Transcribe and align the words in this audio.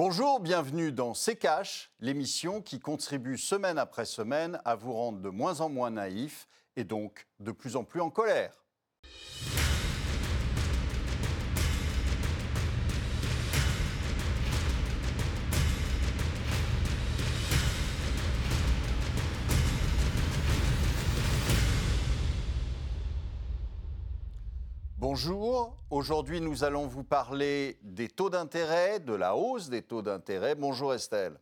Bonjour, 0.00 0.38
bienvenue 0.38 0.92
dans 0.92 1.12
C'est 1.12 1.34
Cash, 1.34 1.90
l'émission 1.98 2.62
qui 2.62 2.78
contribue 2.78 3.36
semaine 3.36 3.78
après 3.78 4.04
semaine 4.04 4.60
à 4.64 4.76
vous 4.76 4.92
rendre 4.92 5.18
de 5.18 5.28
moins 5.28 5.60
en 5.60 5.68
moins 5.68 5.90
naïf 5.90 6.46
et 6.76 6.84
donc 6.84 7.26
de 7.40 7.50
plus 7.50 7.74
en 7.74 7.82
plus 7.82 8.00
en 8.00 8.08
colère. 8.08 8.64
Bonjour, 25.10 25.74
aujourd'hui 25.88 26.38
nous 26.38 26.64
allons 26.64 26.86
vous 26.86 27.02
parler 27.02 27.78
des 27.80 28.08
taux 28.08 28.28
d'intérêt, 28.28 29.00
de 29.00 29.14
la 29.14 29.34
hausse 29.34 29.70
des 29.70 29.80
taux 29.80 30.02
d'intérêt. 30.02 30.54
Bonjour 30.54 30.92
Estelle. 30.92 31.40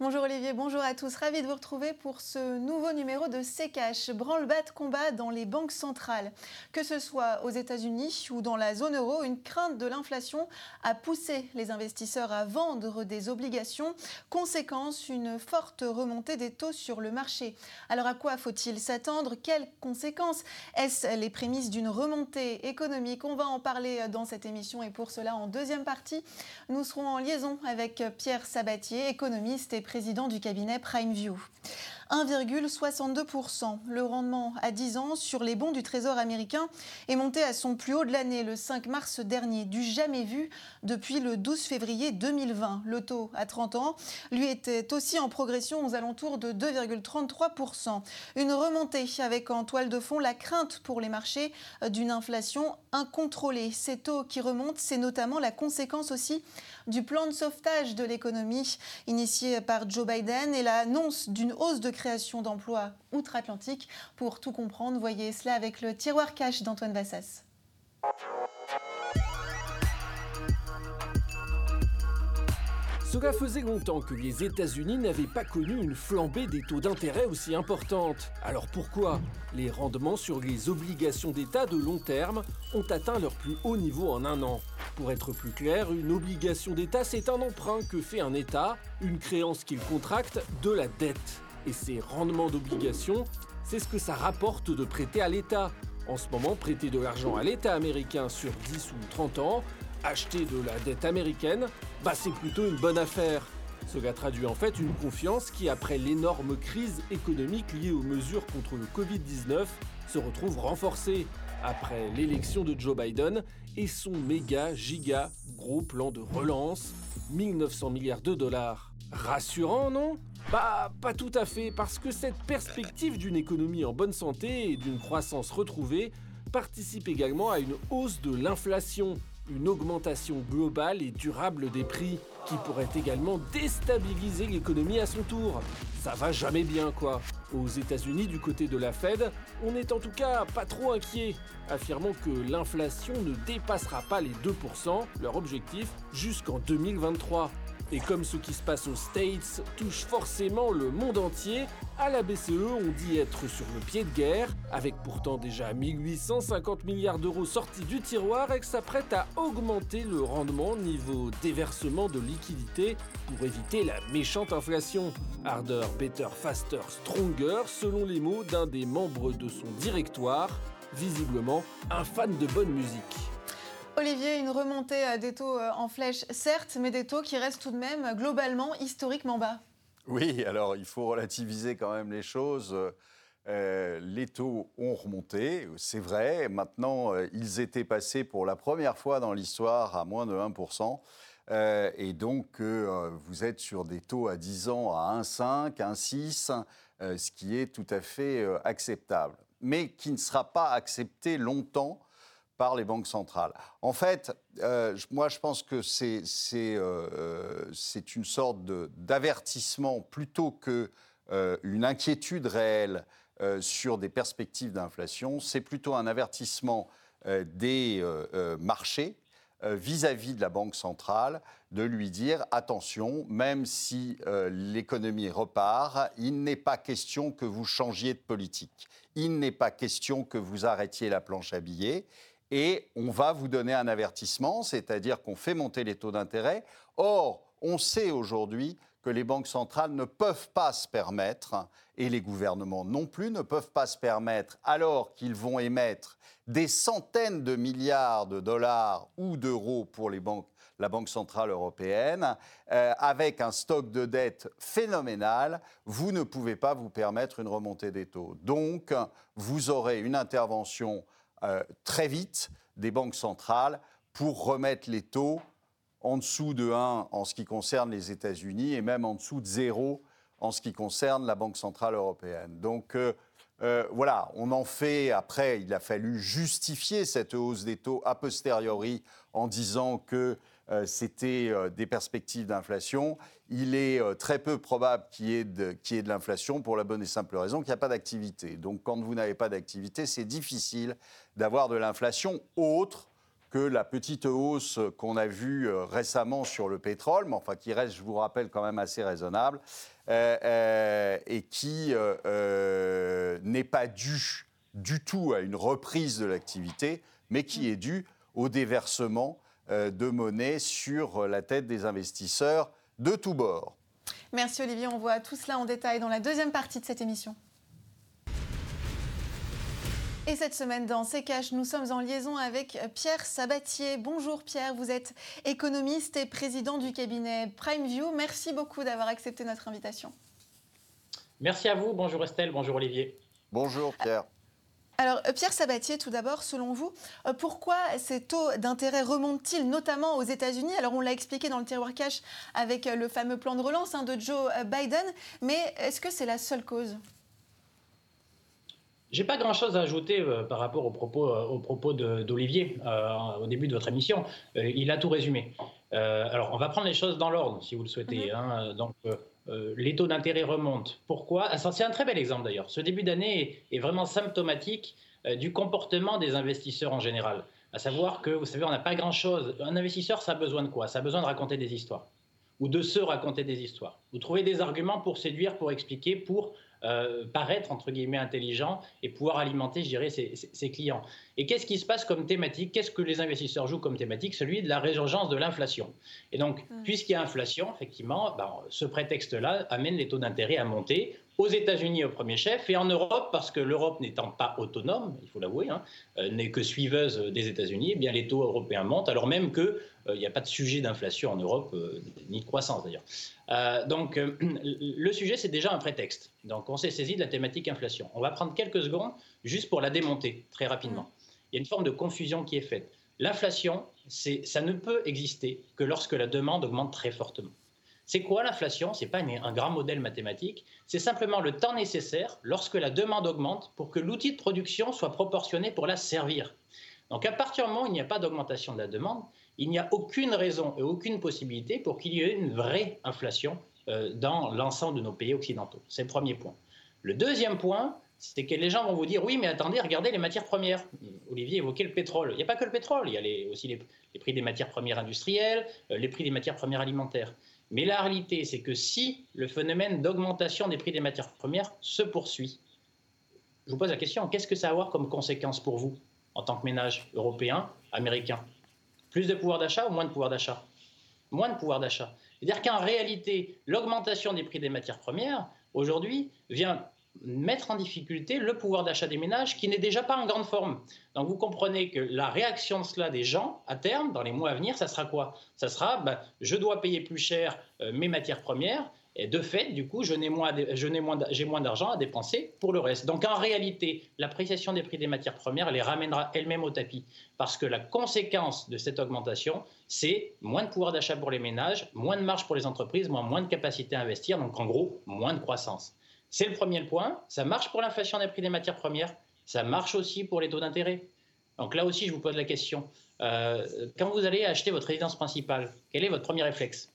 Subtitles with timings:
[0.00, 1.16] Bonjour Olivier, bonjour à tous.
[1.16, 5.44] Ravi de vous retrouver pour ce nouveau numéro de C-Cash, branle-bas de combat dans les
[5.44, 6.30] banques centrales.
[6.70, 10.46] Que ce soit aux États-Unis ou dans la zone euro, une crainte de l'inflation
[10.84, 13.92] a poussé les investisseurs à vendre des obligations.
[14.30, 17.56] Conséquence, une forte remontée des taux sur le marché.
[17.88, 19.34] Alors à quoi faut-il s'attendre?
[19.34, 20.44] Quelles conséquences?
[20.76, 23.24] Est-ce les prémices d'une remontée économique?
[23.24, 26.22] On va en parler dans cette émission et pour cela, en deuxième partie,
[26.68, 31.34] nous serons en liaison avec Pierre Sabatier, économiste et président du cabinet PrimeView.
[32.10, 33.78] 1,62%.
[33.88, 36.68] Le rendement à 10 ans sur les bons du Trésor américain
[37.08, 40.50] est monté à son plus haut de l'année le 5 mars dernier, du jamais vu
[40.82, 42.82] depuis le 12 février 2020.
[42.84, 43.96] Le taux à 30 ans,
[44.30, 48.02] lui, était aussi en progression aux alentours de 2,33%.
[48.36, 51.52] Une remontée avec en toile de fond la crainte pour les marchés
[51.90, 53.70] d'une inflation incontrôlée.
[53.70, 56.42] Ces taux qui remontent, c'est notamment la conséquence aussi
[56.86, 61.90] du plan de sauvetage de l'économie initié par Joe Biden et l'annonce d'une hausse de
[61.98, 63.88] création d'emplois outre-Atlantique.
[64.16, 67.42] Pour tout comprendre, voyez cela avec le tiroir cash d'Antoine Vassas.
[73.10, 77.54] Cela faisait longtemps que les États-Unis n'avaient pas connu une flambée des taux d'intérêt aussi
[77.54, 78.30] importante.
[78.44, 79.18] Alors pourquoi?
[79.54, 82.42] Les rendements sur les obligations d'État de long terme
[82.74, 84.60] ont atteint leur plus haut niveau en un an.
[84.94, 89.18] Pour être plus clair, une obligation d'État, c'est un emprunt que fait un État, une
[89.18, 91.40] créance qu'il contracte de la dette.
[91.68, 93.24] Et ces rendements d'obligations,
[93.62, 95.70] c'est ce que ça rapporte de prêter à l'État.
[96.06, 99.62] En ce moment, prêter de l'argent à l'État américain sur 10 ou 30 ans,
[100.02, 101.66] acheter de la dette américaine,
[102.02, 103.46] bah c'est plutôt une bonne affaire.
[103.86, 108.76] Cela traduit en fait une confiance qui, après l'énorme crise économique liée aux mesures contre
[108.76, 109.66] le Covid-19,
[110.08, 111.26] se retrouve renforcée
[111.62, 113.44] après l'élection de Joe Biden
[113.76, 116.94] et son méga, giga, gros plan de relance,
[117.30, 118.94] 1900 milliards de dollars.
[119.12, 120.18] Rassurant, non?
[120.50, 124.76] Bah, pas tout à fait, parce que cette perspective d'une économie en bonne santé et
[124.76, 126.10] d'une croissance retrouvée
[126.52, 129.18] participe également à une hausse de l'inflation,
[129.50, 135.60] une augmentation globale et durable des prix qui pourrait également déstabiliser l'économie à son tour.
[136.00, 137.20] Ça va jamais bien quoi.
[137.54, 139.30] Aux États-Unis, du côté de la Fed,
[139.62, 141.34] on n'est en tout cas pas trop inquiet,
[141.68, 147.50] affirmant que l'inflation ne dépassera pas les 2%, leur objectif, jusqu'en 2023.
[147.90, 151.64] Et comme ce qui se passe aux States touche forcément le monde entier,
[151.98, 156.84] à la BCE on dit être sur le pied de guerre, avec pourtant déjà 1850
[156.84, 162.20] milliards d'euros sortis du tiroir et que s'apprête à augmenter le rendement niveau déversement de
[162.20, 165.12] liquidités pour éviter la méchante inflation.
[165.46, 170.50] Harder, better, faster, stronger, selon les mots d'un des membres de son directoire,
[170.94, 173.16] visiblement un fan de bonne musique.
[173.98, 177.60] Olivier, une remontée euh, des taux euh, en flèche, certes, mais des taux qui restent
[177.60, 179.58] tout de même euh, globalement historiquement bas.
[180.06, 182.76] Oui, alors il faut relativiser quand même les choses.
[183.46, 186.48] les taux ont remonté, c'est vrai.
[186.48, 191.00] Maintenant, ils étaient passés pour la première fois dans l'histoire à moins de 1%.
[191.96, 196.64] et donc, vous êtes sur des taux à 10 ans à 1,5, 1,6,
[197.18, 199.36] ce qui est tout à fait acceptable.
[199.60, 202.00] Mais qui ne sera pas accepté longtemps
[202.58, 203.54] par les banques centrales.
[203.80, 206.22] En fait, euh, moi je pense que c'est
[206.76, 207.72] euh,
[208.16, 208.58] une sorte
[208.98, 210.88] d'avertissement plutôt qu'une
[211.32, 213.06] euh, inquiétude réelle
[213.60, 215.38] sur des perspectives d'inflation.
[215.38, 216.88] C'est plutôt un avertissement
[217.24, 218.04] des
[218.58, 219.16] marchés
[219.62, 224.18] vis-à-vis de la Banque centrale, de lui dire attention, même si
[224.50, 228.88] l'économie repart, il n'est pas question que vous changiez de politique.
[229.14, 232.06] Il n'est pas question que vous arrêtiez la planche à billets
[232.50, 236.64] et on va vous donner un avertissement, c'est-à-dire qu'on fait monter les taux d'intérêt.
[236.96, 242.20] Or, on sait aujourd'hui que les banques centrales ne peuvent pas se permettre, et les
[242.20, 247.56] gouvernements non plus, ne peuvent pas se permettre, alors qu'ils vont émettre des centaines de
[247.56, 252.36] milliards de dollars ou d'euros pour la Banque centrale européenne,
[252.72, 257.90] euh, avec un stock de dette phénoménal, vous ne pouvez pas vous permettre une remontée
[257.90, 258.36] des taux.
[258.42, 258.94] Donc,
[259.36, 261.04] vous aurez une intervention
[261.42, 263.80] euh, très vite des banques centrales
[264.12, 265.40] pour remettre les taux
[266.00, 269.46] en dessous de 1 en ce qui concerne les États-Unis et même en dessous de
[269.46, 270.02] 0
[270.40, 272.60] en ce qui concerne la Banque Centrale Européenne.
[272.60, 273.12] Donc euh,
[273.62, 278.14] euh, voilà, on en fait, après, il a fallu justifier cette hausse des taux a
[278.14, 279.02] posteriori
[279.32, 280.38] en disant que
[280.84, 283.16] c'était des perspectives d'inflation.
[283.50, 285.74] Il est très peu probable qu'il y ait de,
[286.06, 288.56] l'inflation pour la bonne et simple raison qu'il n'y a pas d'activité.
[288.56, 290.96] Donc quand vous n'avez pas d'activité, c'est difficile
[291.36, 293.08] d'avoir de l'inflation autre
[293.50, 297.72] que la petite hausse qu'on a vue euh, récemment sur le pétrole, mais enfin qui
[297.72, 299.60] reste, je vous rappelle, quand même assez raisonnable,
[300.08, 301.94] euh, euh, et qui
[303.42, 308.48] n'est pas due du tout à une reprise de l'activité, mais qui est due au
[308.48, 309.38] déversement
[309.70, 313.76] de monnaie sur la tête des investisseurs de tous bords.
[314.32, 317.34] Merci Olivier, on voit tout cela en détail dans la deuxième partie de cette émission.
[320.26, 323.96] Et cette semaine, dans C'est Cash, nous sommes en liaison avec Pierre Sabatier.
[323.96, 325.14] Bonjour Pierre, vous êtes
[325.46, 328.12] économiste et président du cabinet PrimeView.
[328.14, 330.12] Merci beaucoup d'avoir accepté notre invitation.
[331.40, 331.94] Merci à vous.
[331.94, 333.18] Bonjour Estelle, bonjour Olivier.
[333.52, 334.24] Bonjour Pierre.
[335.00, 336.92] Alors, Pierre Sabatier, tout d'abord, selon vous,
[337.26, 340.72] euh, pourquoi ces taux d'intérêt remontent-ils, notamment aux États-Unis?
[340.76, 342.20] Alors, on l'a expliqué dans le tiroir cash
[342.54, 345.04] avec le fameux plan de relance hein, de Joe Biden,
[345.40, 346.96] mais est-ce que c'est la seule cause?
[349.10, 353.66] J'ai pas grand-chose à ajouter euh, par rapport aux propos, euh, d'Olivier euh, au début
[353.66, 354.24] de votre émission.
[354.54, 355.54] il a tout résumé.
[355.92, 358.26] alors, on va prendre les choses dans l'ordre, si vous le souhaitez.
[358.26, 358.34] Mhm.
[358.34, 358.74] Hein.
[358.74, 358.94] Donc,
[359.48, 360.92] les taux d'intérêt remontent.
[361.06, 361.48] Pourquoi?
[361.50, 362.70] Ah, C'est un très bel exemple d'ailleurs.
[362.70, 364.96] Ce début d'année est, vraiment symptomatique
[365.36, 367.44] du comportement des investisseurs en général.
[367.72, 369.56] À savoir que, vous savez, on n'a pas grand-chose.
[369.60, 370.86] Un investisseur, ça a besoin de quoi?
[370.86, 372.08] Ça a besoin de raconter des histoires
[372.60, 374.00] ou de se raconter des histoires.
[374.12, 376.54] Vous trouvez des arguments pour séduire, pour expliquer, pour
[376.84, 381.02] euh, paraître entre guillemets intelligent et pouvoir alimenter, je dirais, ses, clients.
[381.36, 382.72] Et qu'est-ce qui se passe comme thématique?
[382.72, 384.34] Qu'est-ce que les investisseurs jouent comme thématique?
[384.34, 385.92] Celui de la résurgence de l'inflation.
[386.32, 386.82] Et donc, mmh.
[386.84, 391.46] puisqu'il y a inflation, effectivement, ben, ce prétexte-là amène les taux d'intérêt à monter aux
[391.46, 395.38] États-Unis au premier chef et en Europe, parce que l'Europe n'étant pas autonome, il faut
[395.38, 395.82] l'avouer, hein,
[396.18, 399.76] euh, n'est que suiveuse des États-Unis, eh bien les taux européens montent, alors même qu'il
[400.08, 403.04] euh, n'y a pas de sujet d'inflation en Europe, euh, ni de croissance d'ailleurs.
[403.86, 406.32] donc le sujet, c'est déjà un prétexte.
[406.42, 408.10] Donc on s'est saisi de la thématique inflation.
[408.14, 409.12] On va prendre quelques secondes
[409.44, 411.08] juste pour la démonter très rapidement.
[411.52, 412.90] Il y a une forme de confusion qui est faite.
[413.20, 417.50] L'inflation, ça ne peut exister que lorsque la demande augmente très fortement.
[418.08, 418.94] C'est quoi l'inflation?
[418.94, 423.26] Ce n'est pas un grand modèle mathématique, c'est simplement le temps nécessaire lorsque la demande
[423.26, 426.54] augmente pour que l'outil de production soit proportionné pour la servir.
[427.10, 429.22] Donc à partir du moment où il n'y a pas d'augmentation de la demande,
[429.58, 433.58] il n'y a aucune raison et aucune possibilité pour qu'il y ait une vraie inflation
[433.90, 435.82] euh, dans l'ensemble de nos pays occidentaux.
[435.86, 436.54] C'est le premier point.
[437.02, 440.18] Le deuxième point, c'est que les gens vont vous dire oui, mais attendez, regardez les
[440.18, 440.82] matières premières.
[441.30, 442.30] Olivier évoquait le pétrole.
[442.32, 444.70] Il n'y a pas que le pétrole, il y a aussi les, prix des matières
[444.70, 447.34] premières industrielles, euh, les prix des matières premières alimentaires.
[447.70, 452.02] Mais la réalité, c'est que si le phénomène d'augmentation des prix des matières premières se
[452.02, 452.60] poursuit,
[453.66, 455.98] je vous pose la question, qu'est-ce que ça va avoir comme conséquence pour vous,
[456.34, 458.42] en tant que ménage européen, américain?
[459.10, 460.64] Plus de pouvoir d'achat ou moins de pouvoir d'achat?
[461.30, 462.14] Moins de pouvoir d'achat.
[462.40, 466.86] C'est-à-dire qu'en réalité, l'augmentation des prix des matières premières, aujourd'hui, vient
[467.22, 470.80] mettre en difficulté le pouvoir d'achat des ménages qui n'est déjà pas en grande forme.
[471.14, 474.50] Donc vous comprenez que la réaction de cela des gens, à terme, dans les mois
[474.50, 475.34] à venir, ça sera quoi?
[475.56, 479.72] Ça sera, ben, je dois payer plus cher euh, mes matières premières, et de fait,
[479.72, 480.52] du coup, je n'ai moins,
[481.32, 483.04] j'ai moins d'argent à dépenser pour le reste.
[483.04, 487.04] Donc en réalité, l'appréciation des prix des matières premières les ramènera elle-même au tapis.
[487.36, 491.90] Parce que la conséquence de cette augmentation, c'est moins de pouvoir d'achat pour les ménages,
[491.94, 495.34] moins de marge pour les entreprises, moins de capacité à investir, donc en gros, moins
[495.34, 495.96] de croissance.
[496.30, 497.20] C'est le premier point.
[497.28, 499.14] Ça marche pour l'inflation des prix des matières premières.
[499.44, 501.06] Ça marche aussi pour les taux d'intérêt.
[501.58, 502.88] Donc là aussi, je vous pose la question.
[503.20, 506.92] Euh, quand vous allez acheter votre résidence principale, quel est votre premier réflexe?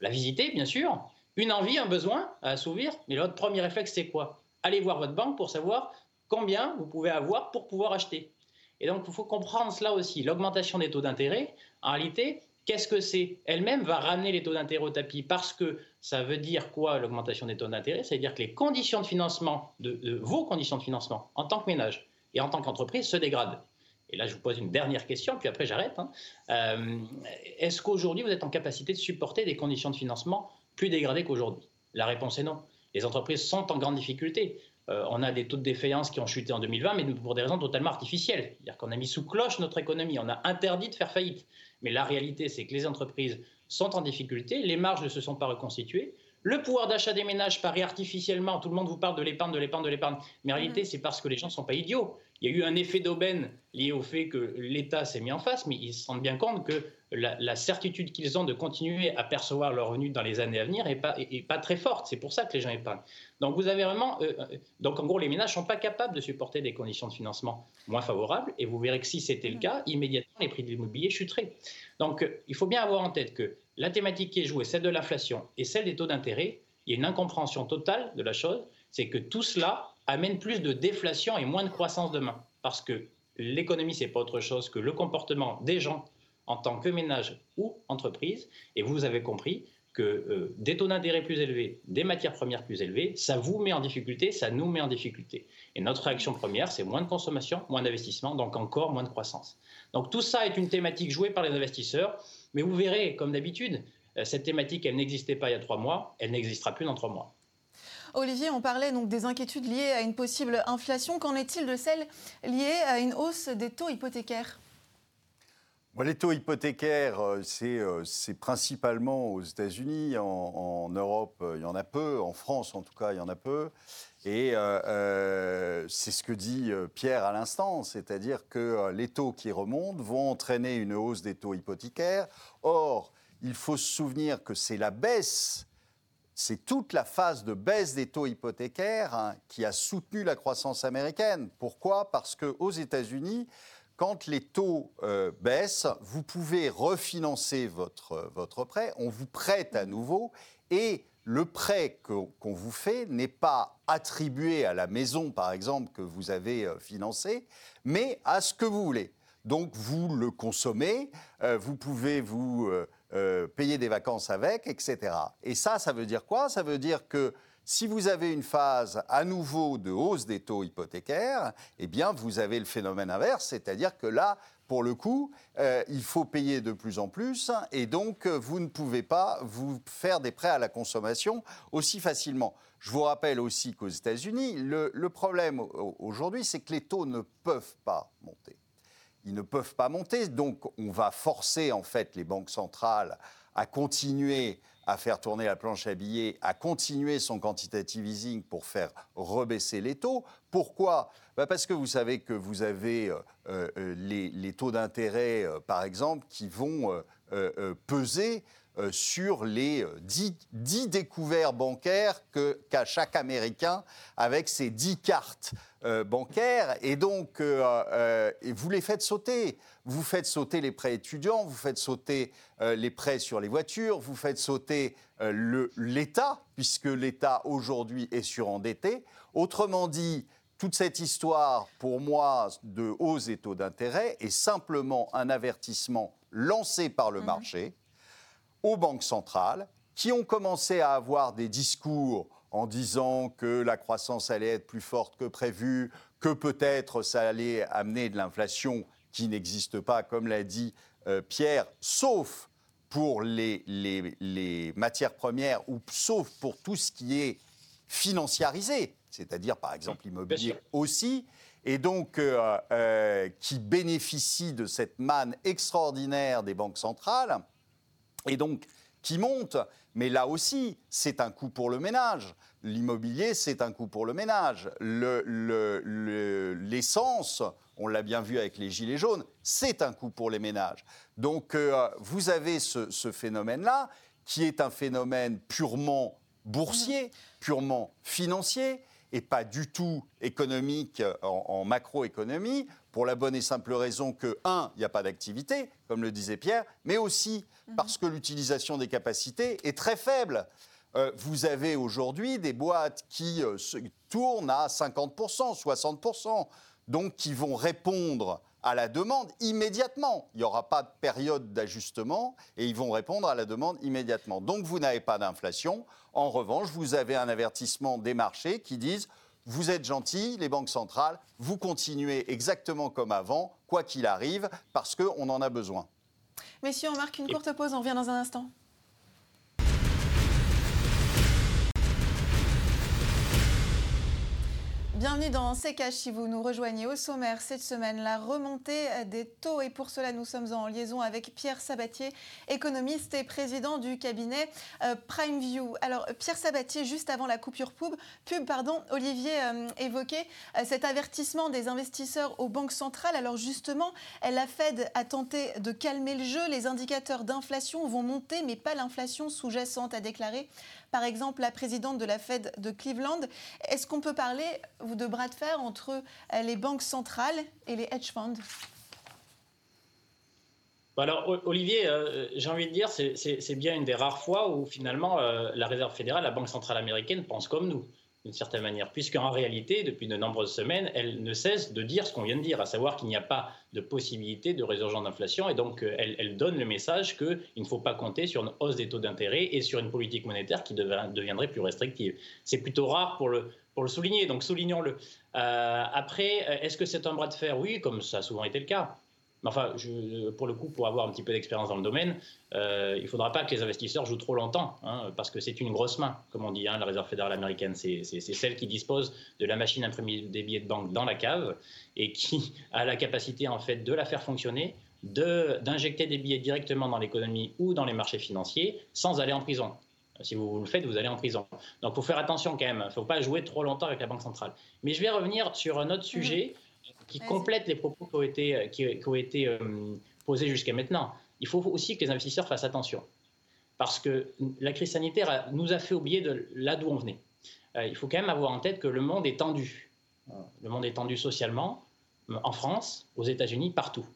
[0.00, 1.02] La visiter, bien sûr.
[1.36, 2.92] Une envie, un besoin à assouvir.
[3.08, 4.42] Mais votre premier réflexe, c'est quoi?
[4.62, 5.92] Allez voir votre banque pour savoir
[6.28, 8.30] combien vous pouvez avoir pour pouvoir acheter.
[8.80, 10.22] Et donc, il faut comprendre cela aussi.
[10.22, 14.84] L'augmentation des taux d'intérêt, en réalité, Qu'est-ce que c'est Elle-même va ramener les taux d'intérêt
[14.84, 18.04] au tapis parce que ça veut dire quoi l'augmentation des taux d'intérêt?
[18.04, 21.60] Ça veut dire que les conditions de financement, de, vos conditions de financement en tant
[21.60, 23.60] que ménage et en tant qu'entreprise se dégradent.
[24.10, 25.98] Et là, je vous pose une dernière question, puis après j'arrête.
[25.98, 26.10] Hein.
[26.50, 26.98] Euh,
[27.58, 31.68] est-ce qu'aujourd'hui, vous êtes en capacité de supporter des conditions de financement plus dégradées qu'aujourd'hui?
[31.94, 32.62] La réponse est non.
[32.94, 34.60] Les entreprises sont en grande difficulté.
[34.88, 37.42] Euh, on a des taux de défaillance qui ont chuté en 2020, mais pour des
[37.42, 38.56] raisons totalement artificielles.
[38.56, 41.46] C'est-à-dire qu'on a mis sous cloche notre économie, on a interdit de faire faillite.
[41.82, 45.34] Mais la réalité, c'est que les entreprises sont en difficulté, les marges ne se sont
[45.34, 46.14] pas reconstituées.
[46.42, 49.58] Le pouvoir d'achat des ménages paraît artificiellement, tout le monde vous parle de l'épargne, de
[49.58, 50.16] l'épargne, de l'épargne.
[50.44, 50.84] Mais en réalité, mm.
[50.84, 52.18] c'est parce que les gens ne sont pas idiots.
[52.42, 55.38] Il y a eu un effet d'aubaine lié au fait que l'État s'est mis en
[55.38, 56.82] face, mais ils se rendent bien compte que
[57.12, 60.84] la, certitude qu'ils ont de continuer à percevoir leurs revenus dans les années à venir
[60.84, 61.14] n'est pas,
[61.46, 62.08] pas très forte.
[62.08, 63.02] C'est pour ça que les gens épargnent.
[63.40, 66.20] Donc vous avez vraiment, euh, euh, donc en gros les ménages sont pas capables de
[66.20, 68.52] supporter des conditions de financement moins favorables.
[68.58, 71.52] Et vous verrez que si c'était le cas, immédiatement les prix de l'immobilier chuteraient.
[72.00, 74.82] Donc euh, il faut bien avoir en tête que la thématique qui est jouée, celle
[74.82, 78.32] de l'inflation et celle des taux d'intérêt, il y a une incompréhension totale de la
[78.32, 78.64] chose.
[78.90, 83.08] C'est que tout cela amène plus de déflation et moins de croissance demain, parce que
[83.36, 86.04] l'économie c'est pas autre chose que le comportement des gens
[86.46, 88.48] en tant que ménage ou entreprise.
[88.76, 92.80] Et vous avez compris que euh, des taux d'intérêt plus élevés, des matières premières plus
[92.80, 95.46] élevées, ça vous met en difficulté, ça nous met en difficulté.
[95.74, 99.58] Et notre réaction première, c'est moins de consommation, moins d'investissement, donc encore moins de croissance.
[99.92, 102.16] Donc tout ça est une thématique jouée par les investisseurs,
[102.54, 103.82] mais vous verrez, comme d'habitude,
[104.16, 106.94] euh, cette thématique, elle n'existait pas il y a trois mois, elle n'existera plus dans
[106.94, 107.34] trois mois.
[108.14, 111.18] Olivier, on parlait donc des inquiétudes liées à une possible inflation.
[111.18, 112.06] Qu'en est-il de celles
[112.44, 114.58] liées à une hausse des taux hypothécaires?
[116.00, 120.16] Les taux hypothécaires, euh, euh, c'est principalement aux États-Unis.
[120.16, 122.20] En, Europe, euh, il y en a peu.
[122.20, 123.70] En France, en tout cas, il y en a peu.
[124.24, 124.54] Et
[125.88, 130.76] c'est ce que dit Pierre à l'instant, c'est-à-dire que les taux qui remontent vont entraîner
[130.76, 132.28] une hausse des taux hypothécaires.
[132.62, 135.66] Or, il faut se souvenir que c'est la baisse,
[136.42, 140.84] c'est toute la phase de baisse des taux hypothécaires hein, qui a soutenu la croissance
[140.84, 141.48] américaine.
[141.60, 142.10] Pourquoi?
[142.10, 143.46] Parce qu'aux États-Unis,
[143.96, 149.86] quand les taux euh, baissent, vous pouvez refinancer votre, votre prêt, on vous prête à
[149.86, 150.32] nouveau
[150.70, 156.02] et le prêt qu'on vous fait n'est pas attribué à la maison, par exemple, que
[156.02, 157.46] vous avez euh, financée,
[157.84, 159.14] mais à ce que vous voulez.
[159.44, 161.12] Donc vous le consommez,
[161.44, 162.68] euh, vous pouvez vous
[163.56, 165.14] payer des vacances avec, etc.
[165.42, 166.48] Et ça, ça veut dire quoi?
[166.48, 170.64] Ça veut dire que si vous avez une phase à nouveau de hausse des taux
[170.64, 175.84] hypothécaires, eh bien, vous avez le phénomène inverse, c'est-à-dire que là, pour le coup, euh,
[175.88, 179.80] il faut payer de plus en plus et donc euh, vous ne pouvez pas vous
[179.86, 182.54] faire des prêts à la consommation aussi facilement.
[182.78, 185.60] Je vous rappelle aussi qu'aux États-Unis, le problème
[186.00, 188.56] aujourd'hui, c'est que les taux ne peuvent pas monter.
[189.24, 193.18] Ils ne peuvent pas monter, donc on va forcer en fait les banques centrales
[193.54, 198.64] à continuer à faire tourner la planche à billets, à continuer son quantitative easing pour
[198.64, 200.24] faire rebaisser les taux.
[200.50, 201.10] Pourquoi?
[201.36, 203.20] Bah, Parce que vous savez que vous avez euh,
[203.76, 207.02] euh, les, taux d'intérêt, euh, par exemple, qui vont
[207.86, 208.44] peser
[208.90, 212.22] sur les 10, découverts bancaires
[212.70, 213.84] qu'a chaque Américain
[214.16, 215.52] avec ses 10 cartes
[216.06, 216.76] bancaires.
[216.80, 219.58] Et donc, vous les faites sauter.
[219.84, 223.98] Vous faites sauter les prêts étudiants, vous faites sauter euh, les prêts sur les voitures,
[223.98, 229.04] vous faites sauter euh, l'État, puisque l'État aujourd'hui est surendetté.
[229.34, 230.26] Autrement dit,
[230.56, 236.88] toute cette histoire, pour moi, de hausse des taux d'intérêt est simplement un avertissement lancé
[236.88, 237.26] par le mhm.
[237.26, 237.74] marché
[238.62, 244.30] aux banques centrales qui ont commencé à avoir des discours en disant que la croissance
[244.30, 245.90] allait être plus forte que prévu,
[246.20, 250.74] que peut-être ça allait amener de l'inflation qui n'existe pas, comme l'a dit
[251.06, 252.50] euh, Pierre, sauf
[252.88, 257.38] pour les, les, matières premières ou sauf pour tout ce qui est
[257.88, 261.26] financiarisé, c'est-à-dire par exemple l'immobilier aussi,
[261.64, 267.42] et donc euh, euh, qui bénéficie de cette manne extraordinaire des banques centrales,
[268.28, 268.64] et donc
[269.02, 269.56] qui monte,
[269.94, 272.34] mais là aussi, c'est un coût pour le ménage.
[272.62, 274.70] L'immobilier, c'est un coût pour le ménage.
[276.60, 280.38] L'essence, le, on l'a bien vu avec les gilets jaunes, c'est un coût pour les
[280.38, 280.84] ménages.
[281.16, 283.90] Donc euh, vous avez ce, phénomène-là,
[284.24, 287.10] qui est un phénomène purement boursier,
[287.40, 293.72] purement financier, et pas du tout économique euh, en, macroéconomie, pour la bonne et simple
[293.72, 297.76] raison que, un, il n'y a pas d'activité, comme le disait Pierre, mais aussi mhm.
[297.76, 300.46] parce que l'utilisation des capacités est très faible.
[300.94, 303.42] Euh, vous avez aujourd'hui des boîtes qui
[304.08, 306.48] tournent à 50%, 60%
[306.88, 310.28] donc qui vont répondre à la demande immédiatement.
[310.34, 314.40] Il n'y aura pas de période d'ajustement et ils vont répondre à la demande immédiatement.
[314.40, 315.84] Donc vous n'avez pas d'inflation.
[316.12, 319.08] En revanche, vous avez un avertissement des marchés qui disent
[319.44, 324.94] vous êtes gentils, les banques centrales, vous continuez exactement comme avant, quoi qu'il arrive, parce
[324.94, 325.88] qu'on en a besoin.
[326.62, 328.48] Messieurs, on marque une courte pause, on revient dans un instant.
[335.02, 339.26] Bienvenue dans C'est Cash si vous nous rejoignez au sommaire cette semaine, la remontée des
[339.26, 339.60] taux.
[339.60, 342.10] Et pour cela, nous sommes en liaison avec Pierre Sabatier,
[342.46, 344.48] économiste et président du cabinet
[344.84, 345.74] euh, PrimeView.
[345.80, 350.24] Alors, Pierre Sabatier, juste avant la coupure pub, pub pardon, Olivier euh, évoquait
[350.56, 353.16] euh, cet avertissement des investisseurs aux banques centrales.
[353.16, 353.90] Alors, justement,
[354.22, 356.48] la Fed a tenté de calmer le jeu.
[356.48, 360.48] Les indicateurs d'inflation vont monter, mais pas l'inflation sous-jacente, a déclaré
[360.92, 363.20] par exemple la présidente de la Fed de Cleveland.
[363.68, 364.44] Est-ce qu'on peut parler
[364.84, 368.34] de bras de fer entre euh, les banques centrales et les hedge funds?
[370.94, 374.66] Bah alors, Olivier, euh, j'ai envie de dire, c'est bien une des rares fois où
[374.66, 377.86] finalement euh, la Réserve fédérale, la Banque centrale américaine, pense comme nous
[378.24, 382.12] d'une certaine manière, puisqu'en réalité, depuis de nombreuses semaines, elle ne cesse de dire ce
[382.12, 385.48] qu'on vient de dire, à savoir qu'il n'y a pas de possibilité de résurgence d'inflation,
[385.48, 388.76] et donc euh, elle, donne le message qu'il ne faut pas compter sur une hausse
[388.76, 392.16] des taux d'intérêt et sur une politique monétaire qui deviendrait plus restrictive.
[392.44, 394.98] C'est plutôt rare pour le, pour le souligner, donc soulignons-le.
[395.34, 397.58] Euh, après, euh, est-ce que c'est un bras de fer?
[397.58, 398.94] Oui, comme ça a souvent été le cas
[399.44, 402.16] enfin, je, pour le coup, pour avoir un petit peu d'expérience dans le domaine,
[402.54, 405.60] euh, il ne faudra pas que les investisseurs jouent trop longtemps, hein, parce que c'est
[405.60, 407.74] une grosse main, comme on dit, hein, la Réserve fédérale américaine.
[407.74, 411.56] C'est celle qui dispose de la machine imprimée des billets de banque dans la cave
[411.96, 416.88] et qui a la capacité, en fait, de la faire fonctionner, d'injecter des billets directement
[416.88, 419.72] dans l'économie ou dans les marchés financiers sans aller en prison.
[420.20, 421.46] Si vous le faites, vous allez en prison.
[421.80, 422.82] Donc, il faut faire attention quand même.
[422.82, 424.52] Il ne faut pas jouer trop longtemps avec la Banque centrale.
[424.84, 426.54] Mais je vais revenir sur un autre mmh.
[427.12, 429.58] Qui complète les propos qui ont été, qui, ont été euh,
[430.24, 431.12] posés jusqu'à maintenant.
[431.40, 433.02] Il faut aussi que les investisseurs fassent attention.
[433.76, 437.18] Parce que la crise sanitaire nous a fait oublier de là d'où on venait.
[437.76, 439.90] Euh, il faut quand même avoir en tête que le monde est tendu.
[440.62, 441.84] Le monde est tendu socialement,
[442.44, 444.06] en France, aux États-Unis, partout.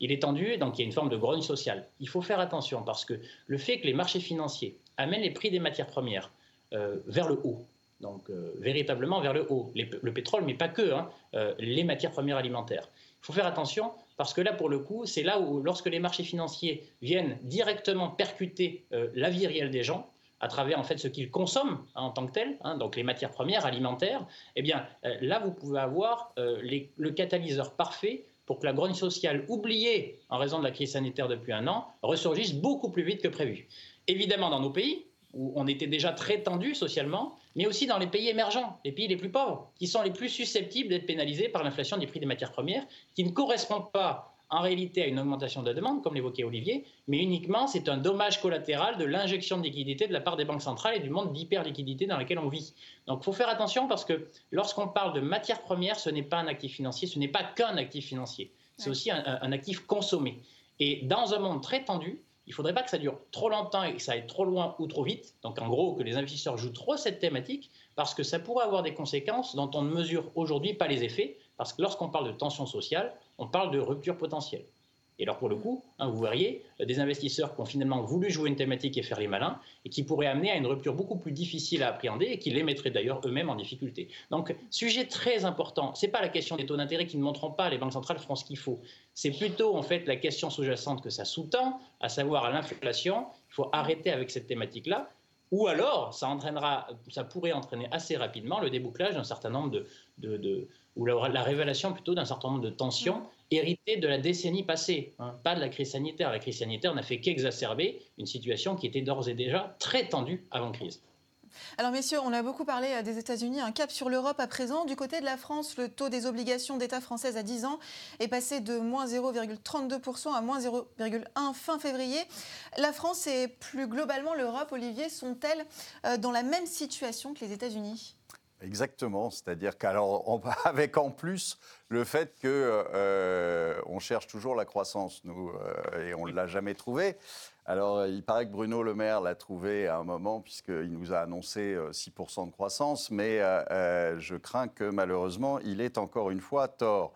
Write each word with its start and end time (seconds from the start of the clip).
Il 0.00 0.10
est 0.10 0.22
tendu, 0.22 0.56
donc 0.56 0.78
il 0.78 0.82
y 0.82 0.84
a 0.84 0.86
une 0.86 0.92
forme 0.92 1.10
de 1.10 1.16
grogne 1.16 1.42
sociale. 1.42 1.86
Il 2.00 2.08
faut 2.08 2.22
faire 2.22 2.40
attention 2.40 2.82
parce 2.82 3.04
que 3.04 3.20
le 3.46 3.58
fait 3.58 3.78
que 3.78 3.86
les 3.86 3.94
marchés 3.94 4.18
financiers 4.18 4.76
amènent 4.96 5.20
les 5.20 5.30
prix 5.30 5.50
des 5.50 5.60
matières 5.60 5.86
premières 5.86 6.32
euh, 6.72 6.96
vers 7.06 7.28
le 7.28 7.38
haut, 7.44 7.64
donc 8.00 8.30
euh, 8.30 8.52
véritablement 8.58 9.20
vers 9.20 9.32
le 9.32 9.46
haut. 9.50 9.72
le 9.74 10.12
pétrole, 10.12 10.44
mais 10.44 10.54
pas 10.54 10.68
que, 10.68 10.92
hein, 10.92 11.10
euh, 11.34 11.54
les 11.58 11.84
matières 11.84 12.10
premières 12.10 12.36
alimentaires. 12.36 12.88
Il 13.22 13.26
faut 13.26 13.32
faire 13.32 13.46
attention 13.46 13.92
parce 14.16 14.34
que 14.34 14.40
là, 14.40 14.52
pour 14.52 14.68
le 14.68 14.78
coup, 14.78 15.06
c'est 15.06 15.22
là 15.22 15.40
où, 15.40 15.62
lorsque 15.62 15.86
les 15.86 15.98
marchés 15.98 16.24
financiers 16.24 16.84
viennent 17.02 17.38
directement 17.42 18.08
percuter 18.08 18.86
euh, 18.92 19.08
la 19.14 19.30
vie 19.30 19.46
réelle 19.46 19.70
des 19.70 19.82
gens, 19.82 20.10
à 20.42 20.48
travers 20.48 20.78
en 20.78 20.84
fait 20.84 20.96
ce 20.96 21.06
qu'ils 21.06 21.30
consomment 21.30 21.84
hein, 21.94 22.02
en 22.02 22.10
tant 22.10 22.26
que 22.26 22.32
tel, 22.32 22.56
hein, 22.62 22.78
donc 22.78 22.96
les 22.96 23.02
matières 23.02 23.30
premières 23.30 23.66
alimentaires, 23.66 24.26
eh 24.56 24.62
bien 24.62 24.86
là, 25.20 25.38
vous 25.38 25.52
pouvez 25.52 25.80
avoir 25.80 26.32
le 26.38 27.10
catalyseur 27.10 27.76
parfait 27.76 28.24
pour 28.46 28.58
que 28.58 28.64
la 28.64 28.72
grogne 28.72 28.94
sociale, 28.94 29.44
oubliée 29.48 30.18
en 30.30 30.38
raison 30.38 30.58
de 30.58 30.64
la 30.64 30.70
crise 30.70 30.92
sanitaire 30.92 31.28
depuis 31.28 31.52
un 31.52 31.68
an, 31.68 31.88
ressurgisse 32.02 32.54
beaucoup 32.54 32.90
plus 32.90 33.02
vite 33.02 33.20
que 33.20 33.28
prévu. 33.28 33.68
Évidemment, 34.08 34.48
dans 34.48 34.60
nos 34.60 34.70
pays, 34.70 35.04
où 35.34 35.52
on 35.56 35.66
était 35.66 35.86
déjà 35.86 36.12
très 36.12 36.42
tendu 36.42 36.74
socialement, 36.74 37.36
mais 37.56 37.66
aussi 37.66 37.86
dans 37.86 37.98
les 37.98 38.06
pays 38.06 38.28
émergents, 38.28 38.78
les 38.84 38.92
pays 38.92 39.08
les 39.08 39.16
plus 39.16 39.30
pauvres, 39.30 39.70
qui 39.76 39.86
sont 39.86 40.02
les 40.02 40.10
plus 40.10 40.28
susceptibles 40.28 40.88
d'être 40.88 41.06
pénalisés 41.06 41.48
par 41.48 41.64
l'inflation 41.64 41.96
des 41.96 42.06
prix 42.06 42.20
des 42.20 42.26
matières 42.26 42.52
premières, 42.52 42.84
qui 43.14 43.24
ne 43.24 43.30
correspondent 43.30 43.90
pas 43.92 44.34
en 44.50 44.62
réalité 44.62 45.02
à 45.02 45.06
une 45.06 45.18
augmentation 45.18 45.62
de 45.62 45.68
la 45.68 45.74
demande, 45.74 46.02
comme 46.02 46.14
l'évoquait 46.14 46.42
Olivier, 46.42 46.84
mais 47.06 47.18
uniquement 47.18 47.68
c'est 47.68 47.88
un 47.88 47.96
dommage 47.96 48.40
collatéral 48.40 48.98
de 48.98 49.04
l'injection 49.04 49.58
de 49.58 49.62
liquidités 49.62 50.08
de 50.08 50.12
la 50.12 50.20
part 50.20 50.36
des 50.36 50.44
banques 50.44 50.62
centrales 50.62 50.96
et 50.96 51.00
du 51.00 51.08
monde 51.08 51.32
d'hyper-liquidité 51.32 52.06
dans 52.06 52.18
lequel 52.18 52.38
on 52.38 52.48
vit. 52.48 52.74
Donc 53.06 53.20
il 53.22 53.24
faut 53.24 53.32
faire 53.32 53.48
attention 53.48 53.86
parce 53.86 54.04
que 54.04 54.26
lorsqu'on 54.50 54.88
parle 54.88 55.14
de 55.14 55.20
matières 55.20 55.62
premières, 55.62 56.00
ce 56.00 56.10
n'est 56.10 56.24
pas 56.24 56.38
un 56.38 56.48
actif 56.48 56.74
financier, 56.74 57.06
ce 57.06 57.18
n'est 57.18 57.28
pas 57.28 57.44
qu'un 57.44 57.76
actif 57.76 58.06
financier, 58.06 58.50
c'est 58.76 58.90
aussi 58.90 59.10
un 59.10 59.52
actif 59.52 59.86
consommé. 59.86 60.40
Et 60.80 61.02
dans 61.02 61.34
un 61.34 61.38
monde 61.38 61.62
très 61.62 61.84
tendu, 61.84 62.20
il 62.50 62.52
ne 62.52 62.56
faudrait 62.56 62.74
pas 62.74 62.82
que 62.82 62.90
ça 62.90 62.98
dure 62.98 63.16
trop 63.30 63.48
longtemps 63.48 63.84
et 63.84 63.94
que 63.94 64.02
ça 64.02 64.10
aille 64.10 64.26
trop 64.26 64.44
loin 64.44 64.74
ou 64.80 64.88
trop 64.88 65.04
vite. 65.04 65.36
Donc 65.44 65.62
en 65.62 65.68
gros, 65.68 65.94
que 65.94 66.02
les 66.02 66.16
investisseurs 66.16 66.58
jouent 66.58 66.72
trop 66.72 66.96
cette 66.96 67.20
thématique 67.20 67.70
parce 67.94 68.12
que 68.12 68.24
ça 68.24 68.40
pourrait 68.40 68.64
avoir 68.64 68.82
des 68.82 68.92
conséquences 68.92 69.54
dont 69.54 69.70
on 69.72 69.82
ne 69.82 69.94
mesure 69.94 70.32
aujourd'hui 70.34 70.74
pas 70.74 70.88
les 70.88 71.04
effets. 71.04 71.38
Parce 71.56 71.72
que 71.72 71.80
lorsqu'on 71.80 72.08
parle 72.08 72.26
de 72.26 72.32
tension 72.32 72.66
sociale, 72.66 73.14
on 73.38 73.46
parle 73.46 73.70
de 73.70 73.78
rupture 73.78 74.18
potentielle. 74.18 74.64
Et 75.20 75.24
alors 75.24 75.38
pour 75.38 75.50
le 75.50 75.56
coup, 75.56 75.84
hein, 75.98 76.08
vous 76.08 76.20
verriez 76.22 76.64
euh, 76.80 76.86
des 76.86 76.98
investisseurs 76.98 77.54
qui 77.54 77.60
ont 77.60 77.66
finalement 77.66 78.00
voulu 78.02 78.30
jouer 78.30 78.48
une 78.48 78.56
thématique 78.56 78.96
et 78.96 79.02
faire 79.02 79.20
les 79.20 79.28
malins, 79.28 79.60
et 79.84 79.90
qui 79.90 80.02
pourraient 80.02 80.26
amener 80.26 80.50
à 80.50 80.56
une 80.56 80.66
rupture 80.66 80.94
beaucoup 80.94 81.16
plus 81.16 81.30
difficile 81.30 81.82
à 81.82 81.88
appréhender, 81.90 82.26
et 82.26 82.38
qui 82.38 82.50
les 82.50 82.62
mettraient 82.62 82.90
d'ailleurs 82.90 83.20
eux-mêmes 83.24 83.50
en 83.50 83.54
difficulté. 83.54 84.08
Donc 84.30 84.56
sujet 84.70 85.04
très 85.04 85.44
important. 85.44 85.94
C'est 85.94 86.08
pas 86.08 86.22
la 86.22 86.30
question 86.30 86.56
des 86.56 86.66
taux 86.66 86.76
d'intérêt 86.76 87.06
qui 87.06 87.18
ne 87.18 87.22
montreront 87.22 87.52
pas. 87.52 87.68
Les 87.68 87.78
banques 87.78 87.92
centrales 87.92 88.18
feront 88.18 88.34
ce 88.34 88.44
qu'il 88.44 88.58
faut. 88.58 88.80
C'est 89.14 89.30
plutôt 89.30 89.76
en 89.76 89.82
fait 89.82 90.06
la 90.06 90.16
question 90.16 90.48
sous-jacente 90.48 91.02
que 91.02 91.10
ça 91.10 91.24
sous-tend, 91.24 91.78
à 92.00 92.08
savoir 92.08 92.50
l'inflation. 92.50 93.26
Il 93.50 93.54
faut 93.54 93.68
arrêter 93.72 94.10
avec 94.10 94.30
cette 94.30 94.46
thématique-là. 94.46 95.10
Ou 95.50 95.66
alors, 95.66 96.14
ça, 96.14 96.28
entraînera, 96.28 96.86
ça 97.08 97.24
pourrait 97.24 97.52
entraîner 97.52 97.88
assez 97.90 98.16
rapidement 98.16 98.60
le 98.60 98.70
débouclage 98.70 99.14
d'un 99.14 99.24
certain 99.24 99.50
nombre 99.50 99.82
de, 100.18 100.68
ou 100.96 101.06
la, 101.06 101.42
révélation 101.42 101.92
plutôt 101.92 102.14
d'un 102.14 102.24
certain 102.24 102.50
nombre 102.50 102.60
de 102.60 102.70
tensions 102.70 103.22
hérité 103.50 103.96
de 103.96 104.06
la 104.06 104.18
décennie 104.18 104.64
passée, 104.64 105.14
hein, 105.18 105.34
pas 105.42 105.54
de 105.54 105.60
la 105.60 105.68
crise 105.68 105.92
sanitaire. 105.92 106.30
La 106.30 106.38
crise 106.38 106.58
sanitaire 106.58 106.94
n'a 106.94 107.02
fait 107.02 107.20
qu'exacerber 107.20 108.00
une 108.18 108.26
situation 108.26 108.76
qui 108.76 108.86
était 108.86 109.02
d'ores 109.02 109.28
et 109.28 109.34
déjà 109.34 109.76
très 109.78 110.08
tendue 110.08 110.46
avant 110.50 110.72
crise. 110.72 111.02
Alors 111.78 111.90
messieurs, 111.90 112.18
on 112.24 112.32
a 112.32 112.42
beaucoup 112.42 112.64
parlé 112.64 112.88
euh, 112.92 113.02
des 113.02 113.18
États-Unis, 113.18 113.60
un 113.60 113.72
cap 113.72 113.90
sur 113.90 114.08
l'Europe 114.08 114.38
à 114.38 114.46
présent. 114.46 114.84
Du 114.84 114.96
côté 114.96 115.20
de 115.20 115.24
la 115.24 115.36
France, 115.36 115.76
le 115.76 115.88
taux 115.88 116.08
des 116.08 116.26
obligations 116.26 116.76
d'État 116.76 117.00
françaises 117.00 117.36
à 117.36 117.42
10 117.42 117.64
ans 117.64 117.78
est 118.18 118.28
passé 118.28 118.60
de 118.60 118.78
moins 118.78 119.06
0,32% 119.06 120.34
à 120.34 120.40
moins 120.40 120.60
0,1 120.60 121.54
fin 121.54 121.78
février. 121.78 122.18
La 122.78 122.92
France 122.92 123.26
et 123.26 123.48
plus 123.48 123.86
globalement 123.86 124.34
l'Europe, 124.34 124.70
Olivier, 124.72 125.08
sont-elles 125.08 125.64
euh, 126.06 126.16
dans 126.16 126.30
la 126.30 126.42
même 126.42 126.66
situation 126.66 127.34
que 127.34 127.44
les 127.44 127.52
États-Unis? 127.52 128.14
Exactement, 128.62 129.30
c'est-à-dire 129.30 129.78
qu'alors 129.78 130.40
avec 130.64 130.98
en 130.98 131.10
plus 131.10 131.58
le 131.88 132.04
fait 132.04 132.34
qu'on 132.42 132.48
euh, 132.52 133.98
cherche 134.00 134.26
toujours 134.26 134.54
la 134.54 134.66
croissance, 134.66 135.22
nous, 135.24 135.50
euh, 135.50 136.08
et 136.08 136.14
on 136.14 136.26
ne 136.26 136.32
l'a 136.32 136.46
jamais 136.46 136.74
trouvée. 136.74 137.16
Alors 137.64 138.06
il 138.06 138.22
paraît 138.22 138.46
que 138.46 138.52
Bruno 138.52 138.82
Le 138.82 138.94
Maire 138.94 139.22
l'a 139.22 139.34
trouvé 139.34 139.86
à 139.86 139.96
un 139.96 140.04
moment 140.04 140.40
puisqu'il 140.40 140.92
nous 140.92 141.14
a 141.14 141.20
annoncé 141.20 141.74
6% 141.90 142.42
euh, 142.42 142.46
de 142.46 142.50
croissance, 142.50 143.10
mais 143.10 143.38
je 144.18 144.36
crains 144.36 144.68
que 144.68 144.84
malheureusement 144.84 145.58
il 145.60 145.80
ait 145.80 145.96
encore 145.98 146.30
une 146.30 146.40
fois 146.40 146.68
tort. 146.68 147.14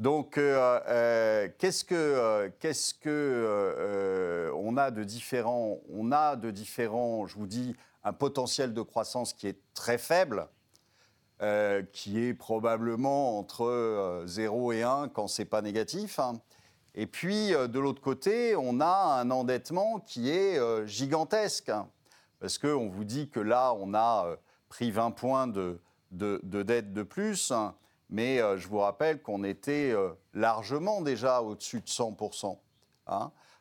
Donc, 0.00 0.34
qu'est-ce 0.34 1.84
que, 1.84 2.52
qu'est-ce 2.60 2.94
que 2.94 4.52
on 4.54 4.76
a 4.76 4.90
de 4.90 5.04
différent 5.04 5.78
On 5.92 6.12
a 6.12 6.36
de 6.36 6.50
différents, 6.50 7.26
je 7.26 7.36
vous 7.36 7.46
dis, 7.46 7.74
un 8.04 8.12
potentiel 8.12 8.74
de 8.74 8.82
croissance 8.82 9.32
qui 9.32 9.48
est 9.48 9.58
très 9.72 9.98
faible. 9.98 10.48
Euh, 11.42 11.82
qui 11.92 12.24
est 12.24 12.32
probablement 12.32 13.40
entre 13.40 14.22
0 14.24 14.70
euh, 14.70 14.74
et 14.76 14.82
1 14.84 15.08
quand 15.08 15.26
c'est 15.26 15.44
pas 15.44 15.62
négatif. 15.62 16.20
Hein. 16.20 16.34
Et 16.94 17.08
puis, 17.08 17.52
euh, 17.52 17.66
de 17.66 17.80
l'autre 17.80 18.00
côté, 18.00 18.54
on 18.54 18.78
a 18.80 19.18
un 19.20 19.28
endettement 19.32 19.98
qui 19.98 20.30
est 20.30 20.60
gigantesque. 20.86 21.70
Hein. 21.70 21.88
parce 22.38 22.56
qu'on 22.56 22.88
vous 22.88 23.02
dit 23.02 23.30
que 23.30 23.40
là, 23.40 23.74
on 23.74 23.94
a 23.94 24.36
pris 24.68 24.92
20 24.92 25.10
points 25.10 25.48
de, 25.48 25.80
de, 26.12 26.62
dette 26.62 26.92
de 26.92 27.02
plus. 27.02 27.50
Hein. 27.50 27.74
mais 28.10 28.38
je 28.56 28.68
vous 28.68 28.78
rappelle 28.78 29.20
qu'on 29.20 29.42
était 29.42 29.92
largement 30.34 31.00
déjà 31.00 31.42
au-dessus 31.42 31.80
de 31.80 31.88
100%. 31.88 32.56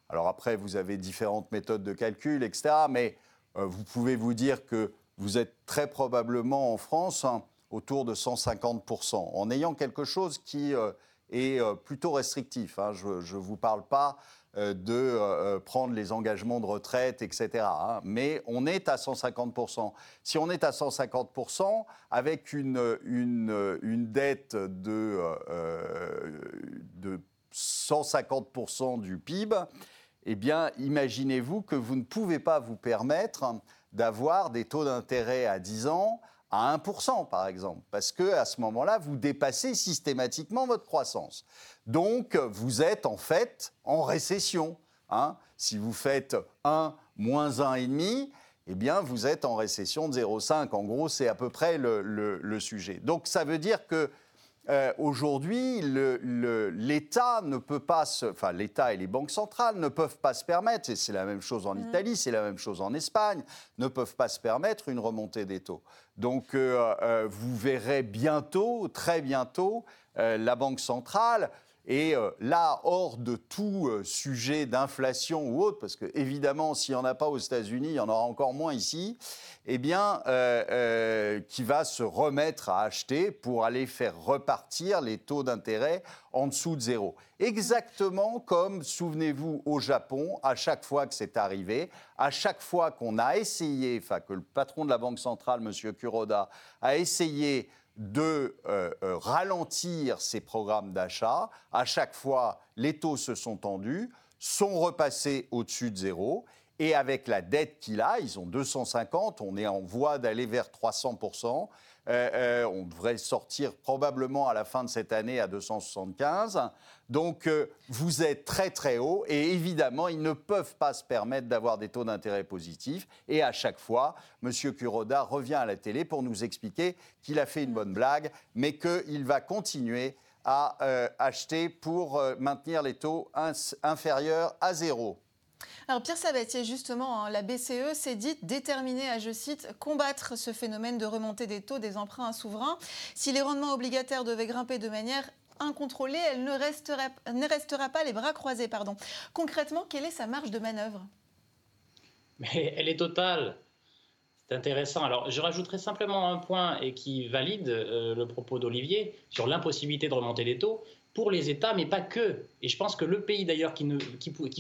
Alors 0.10 0.28
après, 0.28 0.58
vous 0.58 0.76
avez 0.76 0.98
différentes 0.98 1.52
méthodes 1.52 1.84
de 1.84 1.94
calcul, 1.94 2.44
etc. 2.44 2.86
Mais 2.88 3.18
vous 3.56 3.84
pouvez 3.84 4.16
vous 4.16 4.36
dire 4.36 4.64
que 4.64 4.94
vous 5.18 5.40
êtes 5.40 5.56
très 5.66 5.88
probablement 5.88 6.72
en 6.72 6.78
France 6.78 7.26
autour 7.74 8.06
de 8.06 8.16
150%, 8.16 9.16
en 9.34 9.52
ayant 9.52 9.74
quelque 9.74 10.04
chose 10.04 10.38
qui 10.38 10.74
est 11.32 11.76
plutôt 11.84 12.12
restrictif. 12.12 12.80
Hein. 12.80 12.94
Je 12.94 13.36
ne 13.36 13.42
vous 13.42 13.58
parle 13.58 13.84
pas 13.88 14.18
euh, 14.56 14.76
de 14.76 14.94
euh, 14.94 15.56
euh, 15.56 15.60
prendre 15.60 15.96
les 15.96 16.12
engagements 16.12 16.60
de 16.60 16.68
retraite, 16.68 17.24
etc. 17.24 17.66
Hein. 17.66 18.02
Mais 18.04 18.44
on 18.46 18.68
est 18.68 18.88
à 18.88 18.98
150%. 18.98 19.94
Si 20.22 20.38
on 20.38 20.52
est 20.52 20.64
à 20.64 20.70
150%, 20.70 21.86
avec 22.12 22.54
une, 22.54 23.00
une, 23.04 23.80
une 23.82 24.12
dette 24.12 24.56
de, 24.56 25.20
de 26.98 27.20
150% 27.52 29.02
du 29.02 29.18
PIB, 29.18 29.56
eh 30.28 30.36
bien, 30.36 30.70
imaginez-vous 30.78 31.64
que 31.64 31.76
vous 31.76 31.96
ne 31.96 32.04
pouvez 32.04 32.38
pas 32.38 32.60
vous 32.60 32.76
permettre 32.76 33.56
d'avoir 33.92 34.52
des 34.52 34.66
taux 34.66 34.86
d'intérêt 34.86 35.48
à 35.48 35.58
10 35.58 35.88
ans 35.88 36.22
à 36.54 36.78
1%, 36.78 37.28
par 37.30 37.48
exemple, 37.48 37.82
parce 37.90 38.12
que 38.12 38.32
à 38.32 38.46
ce 38.46 38.62
moment-là, 38.62 39.00
vous 39.00 39.16
dépassez 39.16 39.74
systématiquement 39.74 40.68
votre 40.68 40.86
croissance. 40.86 41.46
Donc, 41.88 42.36
vous 42.36 42.84
êtes 42.84 43.08
en 43.08 43.18
fait 43.18 43.74
en 43.84 44.04
récession. 44.04 44.78
Hein. 45.10 45.36
Si 45.58 45.80
vous 45.80 45.94
faites 45.94 46.38
1 46.64 46.94
moins 47.18 47.50
1,5, 47.50 48.30
eh 48.68 48.76
bien, 48.76 49.02
vous 49.02 49.26
êtes 49.26 49.46
en 49.46 49.56
récession 49.56 50.08
de 50.10 50.20
0,5. 50.20 50.70
En 50.76 50.84
gros, 50.84 51.10
c'est 51.10 51.28
à 51.28 51.34
peu 51.34 51.50
près 51.50 51.80
le, 51.80 52.60
sujet. 52.60 53.00
Donc, 53.02 53.26
ça 53.26 53.46
veut 53.46 53.58
dire 53.58 53.88
que 53.88 54.12
euh, 54.70 54.94
aujourd'hui, 55.00 55.82
l'État 55.82 57.42
ne 57.44 57.58
peut 57.58 57.82
pas 57.82 58.06
se, 58.06 58.28
enfin 58.28 58.54
l'État 58.54 58.94
et 58.94 58.98
les 58.98 59.08
banques 59.08 59.32
centrales 59.32 59.78
ne 59.78 59.90
peuvent 59.90 60.20
pas 60.20 60.34
se 60.34 60.46
permettre, 60.46 60.90
et 60.92 60.96
c'est 60.96 61.12
la 61.12 61.26
même 61.26 61.42
chose 61.42 61.66
en 61.66 61.74
mmh. 61.76 61.90
Italie, 61.90 62.16
c'est 62.16 62.32
la 62.32 62.44
même 62.44 62.58
chose 62.58 62.80
en 62.80 62.94
Espagne, 62.94 63.44
ne 63.80 63.88
peuvent 63.88 64.16
pas 64.16 64.30
se 64.30 64.40
permettre 64.40 64.88
une 64.88 65.00
remontée 65.00 65.46
des 65.46 65.60
taux. 65.60 65.82
Donc 66.18 66.54
euh, 66.54 66.94
euh, 67.02 67.28
vous 67.30 67.56
verrez 67.56 68.04
bientôt, 68.04 68.88
très 68.88 69.22
bientôt, 69.22 69.86
la 70.16 70.56
Banque 70.56 70.80
centrale 70.80 71.50
et 71.86 72.16
euh, 72.16 72.32
là, 72.40 72.80
hors 72.86 73.18
de 73.18 73.36
tout 73.36 73.90
euh, 73.90 74.06
sujet 74.06 74.66
d'inflation 74.66 75.50
ou 75.50 75.62
autre, 75.62 75.80
parce 75.80 75.98
que 75.98 76.10
évidemment, 76.16 76.74
s'il 76.76 76.96
n'y 76.96 77.02
en 77.02 77.04
a 77.04 77.14
pas 77.14 77.28
aux 77.28 77.38
États-Unis, 77.38 77.90
il 77.90 77.96
y 77.96 78.00
en 78.00 78.08
aura 78.08 78.22
encore 78.22 78.54
moins 78.54 78.74
ici, 78.74 79.18
eh 79.66 79.78
bien, 79.78 80.22
euh, 80.28 81.42
qui 81.42 81.64
va 81.64 81.84
se 81.84 82.04
remettre 82.04 82.70
à 82.70 82.84
acheter 82.84 83.32
pour 83.32 83.66
aller 83.66 83.86
faire 83.86 84.18
repartir 84.18 85.02
les 85.02 85.18
taux 85.18 85.44
d'intérêt 85.44 86.04
en 86.32 86.48
dessous 86.48 86.78
de 86.78 86.82
zéro. 86.82 87.16
Exactement 87.40 88.40
comme, 88.40 88.82
souvenez-vous, 88.82 89.62
au 89.66 89.80
Japon, 89.82 90.40
à 90.42 90.56
chaque 90.56 90.86
fois 90.86 91.06
que 91.06 91.14
c'est 91.14 91.36
arrivé, 91.36 91.90
à 92.18 92.32
chaque 92.32 92.62
fois 92.62 92.92
qu'on 92.92 93.18
a 93.18 93.36
essayé, 93.36 94.00
enfin 94.02 94.22
que 94.22 94.32
le 94.32 94.42
patron 94.42 94.86
de 94.86 94.90
la 94.90 94.98
Banque 94.98 95.20
centrale, 95.20 95.62
M. 95.62 95.94
Kuroda, 95.94 96.50
a 96.82 96.96
essayé 96.96 97.70
de 97.96 98.58
euh, 98.68 98.92
euh, 99.04 99.18
ralentir 99.18 100.22
ces 100.22 100.42
programmes 100.42 100.94
d'achat. 100.94 101.50
À 101.72 101.86
chaque 101.86 102.16
fois, 102.16 102.60
les 102.76 103.00
taux 103.00 103.18
se 103.18 103.36
sont 103.36 103.58
tendus, 103.58 104.12
sont 104.40 104.80
repassés 104.80 105.48
au-dessus 105.52 105.92
de 105.92 105.98
zéro. 105.98 106.46
Et 106.80 106.96
avec 106.96 107.28
la 107.28 107.42
dette 107.42 107.80
qu'il 107.80 108.02
a, 108.02 108.20
ils 108.20 108.40
ont 108.40 108.48
250, 108.48 109.42
on 109.42 109.58
est 109.58 109.68
en 109.68 109.82
voie 109.82 110.18
d'aller 110.18 110.48
vers 110.48 110.72
300 110.72 111.20
euh, 112.10 112.30
euh, 112.34 112.66
on 112.66 112.84
devrait 112.84 113.18
sortir 113.18 113.74
probablement 113.76 114.50
à 114.50 114.54
la 114.54 114.66
fin 114.66 114.84
de 114.84 114.90
cette 114.90 115.14
année 115.14 115.40
à 115.40 115.48
275. 115.48 116.70
Donc 117.10 117.48
euh, 117.48 117.68
vous 117.88 118.24
êtes 118.24 118.44
très 118.44 118.72
très 118.72 118.98
haut 118.98 119.24
et 119.28 119.52
évidemment 119.52 120.10
ils 120.10 120.22
ne 120.22 120.34
peuvent 120.34 120.76
pas 120.76 120.94
se 120.94 121.04
permettre 121.04 121.48
d'avoir 121.48 121.78
des 121.78 121.88
taux 121.88 122.04
d'intérêt 122.04 122.44
positifs. 122.44 123.08
Et 123.30 123.42
à 123.42 123.54
chaque 123.54 123.80
fois, 123.80 124.16
M. 124.44 124.52
Kuroda 124.52 125.22
revient 125.22 125.56
à 125.56 125.66
la 125.66 125.78
télé 125.78 126.04
pour 126.04 126.24
nous 126.24 126.44
expliquer 126.44 126.98
qu'il 127.22 127.40
a 127.40 127.46
fait 127.46 127.64
une 127.64 127.74
bonne 127.74 127.94
blague, 127.94 128.32
mais 128.54 128.78
qu'il 128.78 129.24
va 129.26 129.40
continuer 129.40 130.18
à 130.46 130.76
acheter 131.20 131.70
pour 131.70 132.22
maintenir 132.38 132.82
les 132.82 132.96
taux 132.96 133.32
inférieurs 133.82 134.58
à 134.60 134.74
zéro. 134.74 135.23
Alors 135.88 136.02
Pierre 136.02 136.18
Sabatier, 136.18 136.64
justement, 136.64 137.24
hein, 137.24 137.30
la 137.30 137.42
BCE 137.42 137.94
s'est 137.94 138.16
dite 138.16 138.46
déterminée 138.46 139.10
à, 139.10 139.20
je 139.20 139.32
cite, 139.32 139.68
combattre 139.80 140.38
ce 140.38 140.54
phénomène 140.54 140.98
de 140.98 141.06
remontée 141.06 141.48
des 141.48 141.62
taux 141.62 141.80
des 141.80 141.98
emprunts 141.98 142.34
souverains. 142.34 142.78
Si 143.16 143.32
les 143.32 143.42
rendements 143.42 143.74
obligataires 143.74 144.24
devaient 144.24 144.48
grimper 144.48 144.80
de 144.80 144.90
manière 144.90 145.30
incontrôlée, 145.60 146.20
elle 146.32 146.44
ne 146.44 146.52
restera, 146.52 147.10
ne 147.34 147.48
restera 147.48 147.90
pas 147.90 148.04
les 148.04 148.14
bras 148.14 148.34
croisés. 148.34 148.68
Pardon. 148.68 148.96
Concrètement, 149.34 149.86
quelle 149.90 150.06
est 150.06 150.12
sa 150.12 150.28
marge 150.28 150.52
de 150.52 150.60
manœuvre? 150.60 151.06
Mais 152.40 152.74
elle 152.78 152.90
est 152.90 152.98
totale. 152.98 153.58
C'est 154.50 154.56
intéressant. 154.56 155.04
Alors, 155.04 155.32
je 155.32 155.40
rajouterai 155.40 155.78
simplement 155.78 156.30
un 156.30 156.38
point 156.38 156.80
et 156.82 156.94
qui 156.94 157.28
valide 157.28 157.70
euh, 157.70 158.14
le 158.14 158.28
propos 158.28 158.60
d'Olivier 158.60 159.16
sur 159.30 159.48
l'impossibilité 159.48 160.10
de 160.10 160.14
remonter 160.14 160.44
les 160.44 160.58
taux 160.58 160.84
pour 161.14 161.32
les 161.32 161.50
États, 161.50 161.74
mais 161.74 161.86
pas 161.86 162.02
que. 162.02 162.44
Et 162.62 162.68
je 162.68 162.78
pense 162.78 162.96
que 162.96 163.06
le 163.06 163.22
pays 163.22 163.46
d'ailleurs 163.46 163.74
qui, 163.74 163.88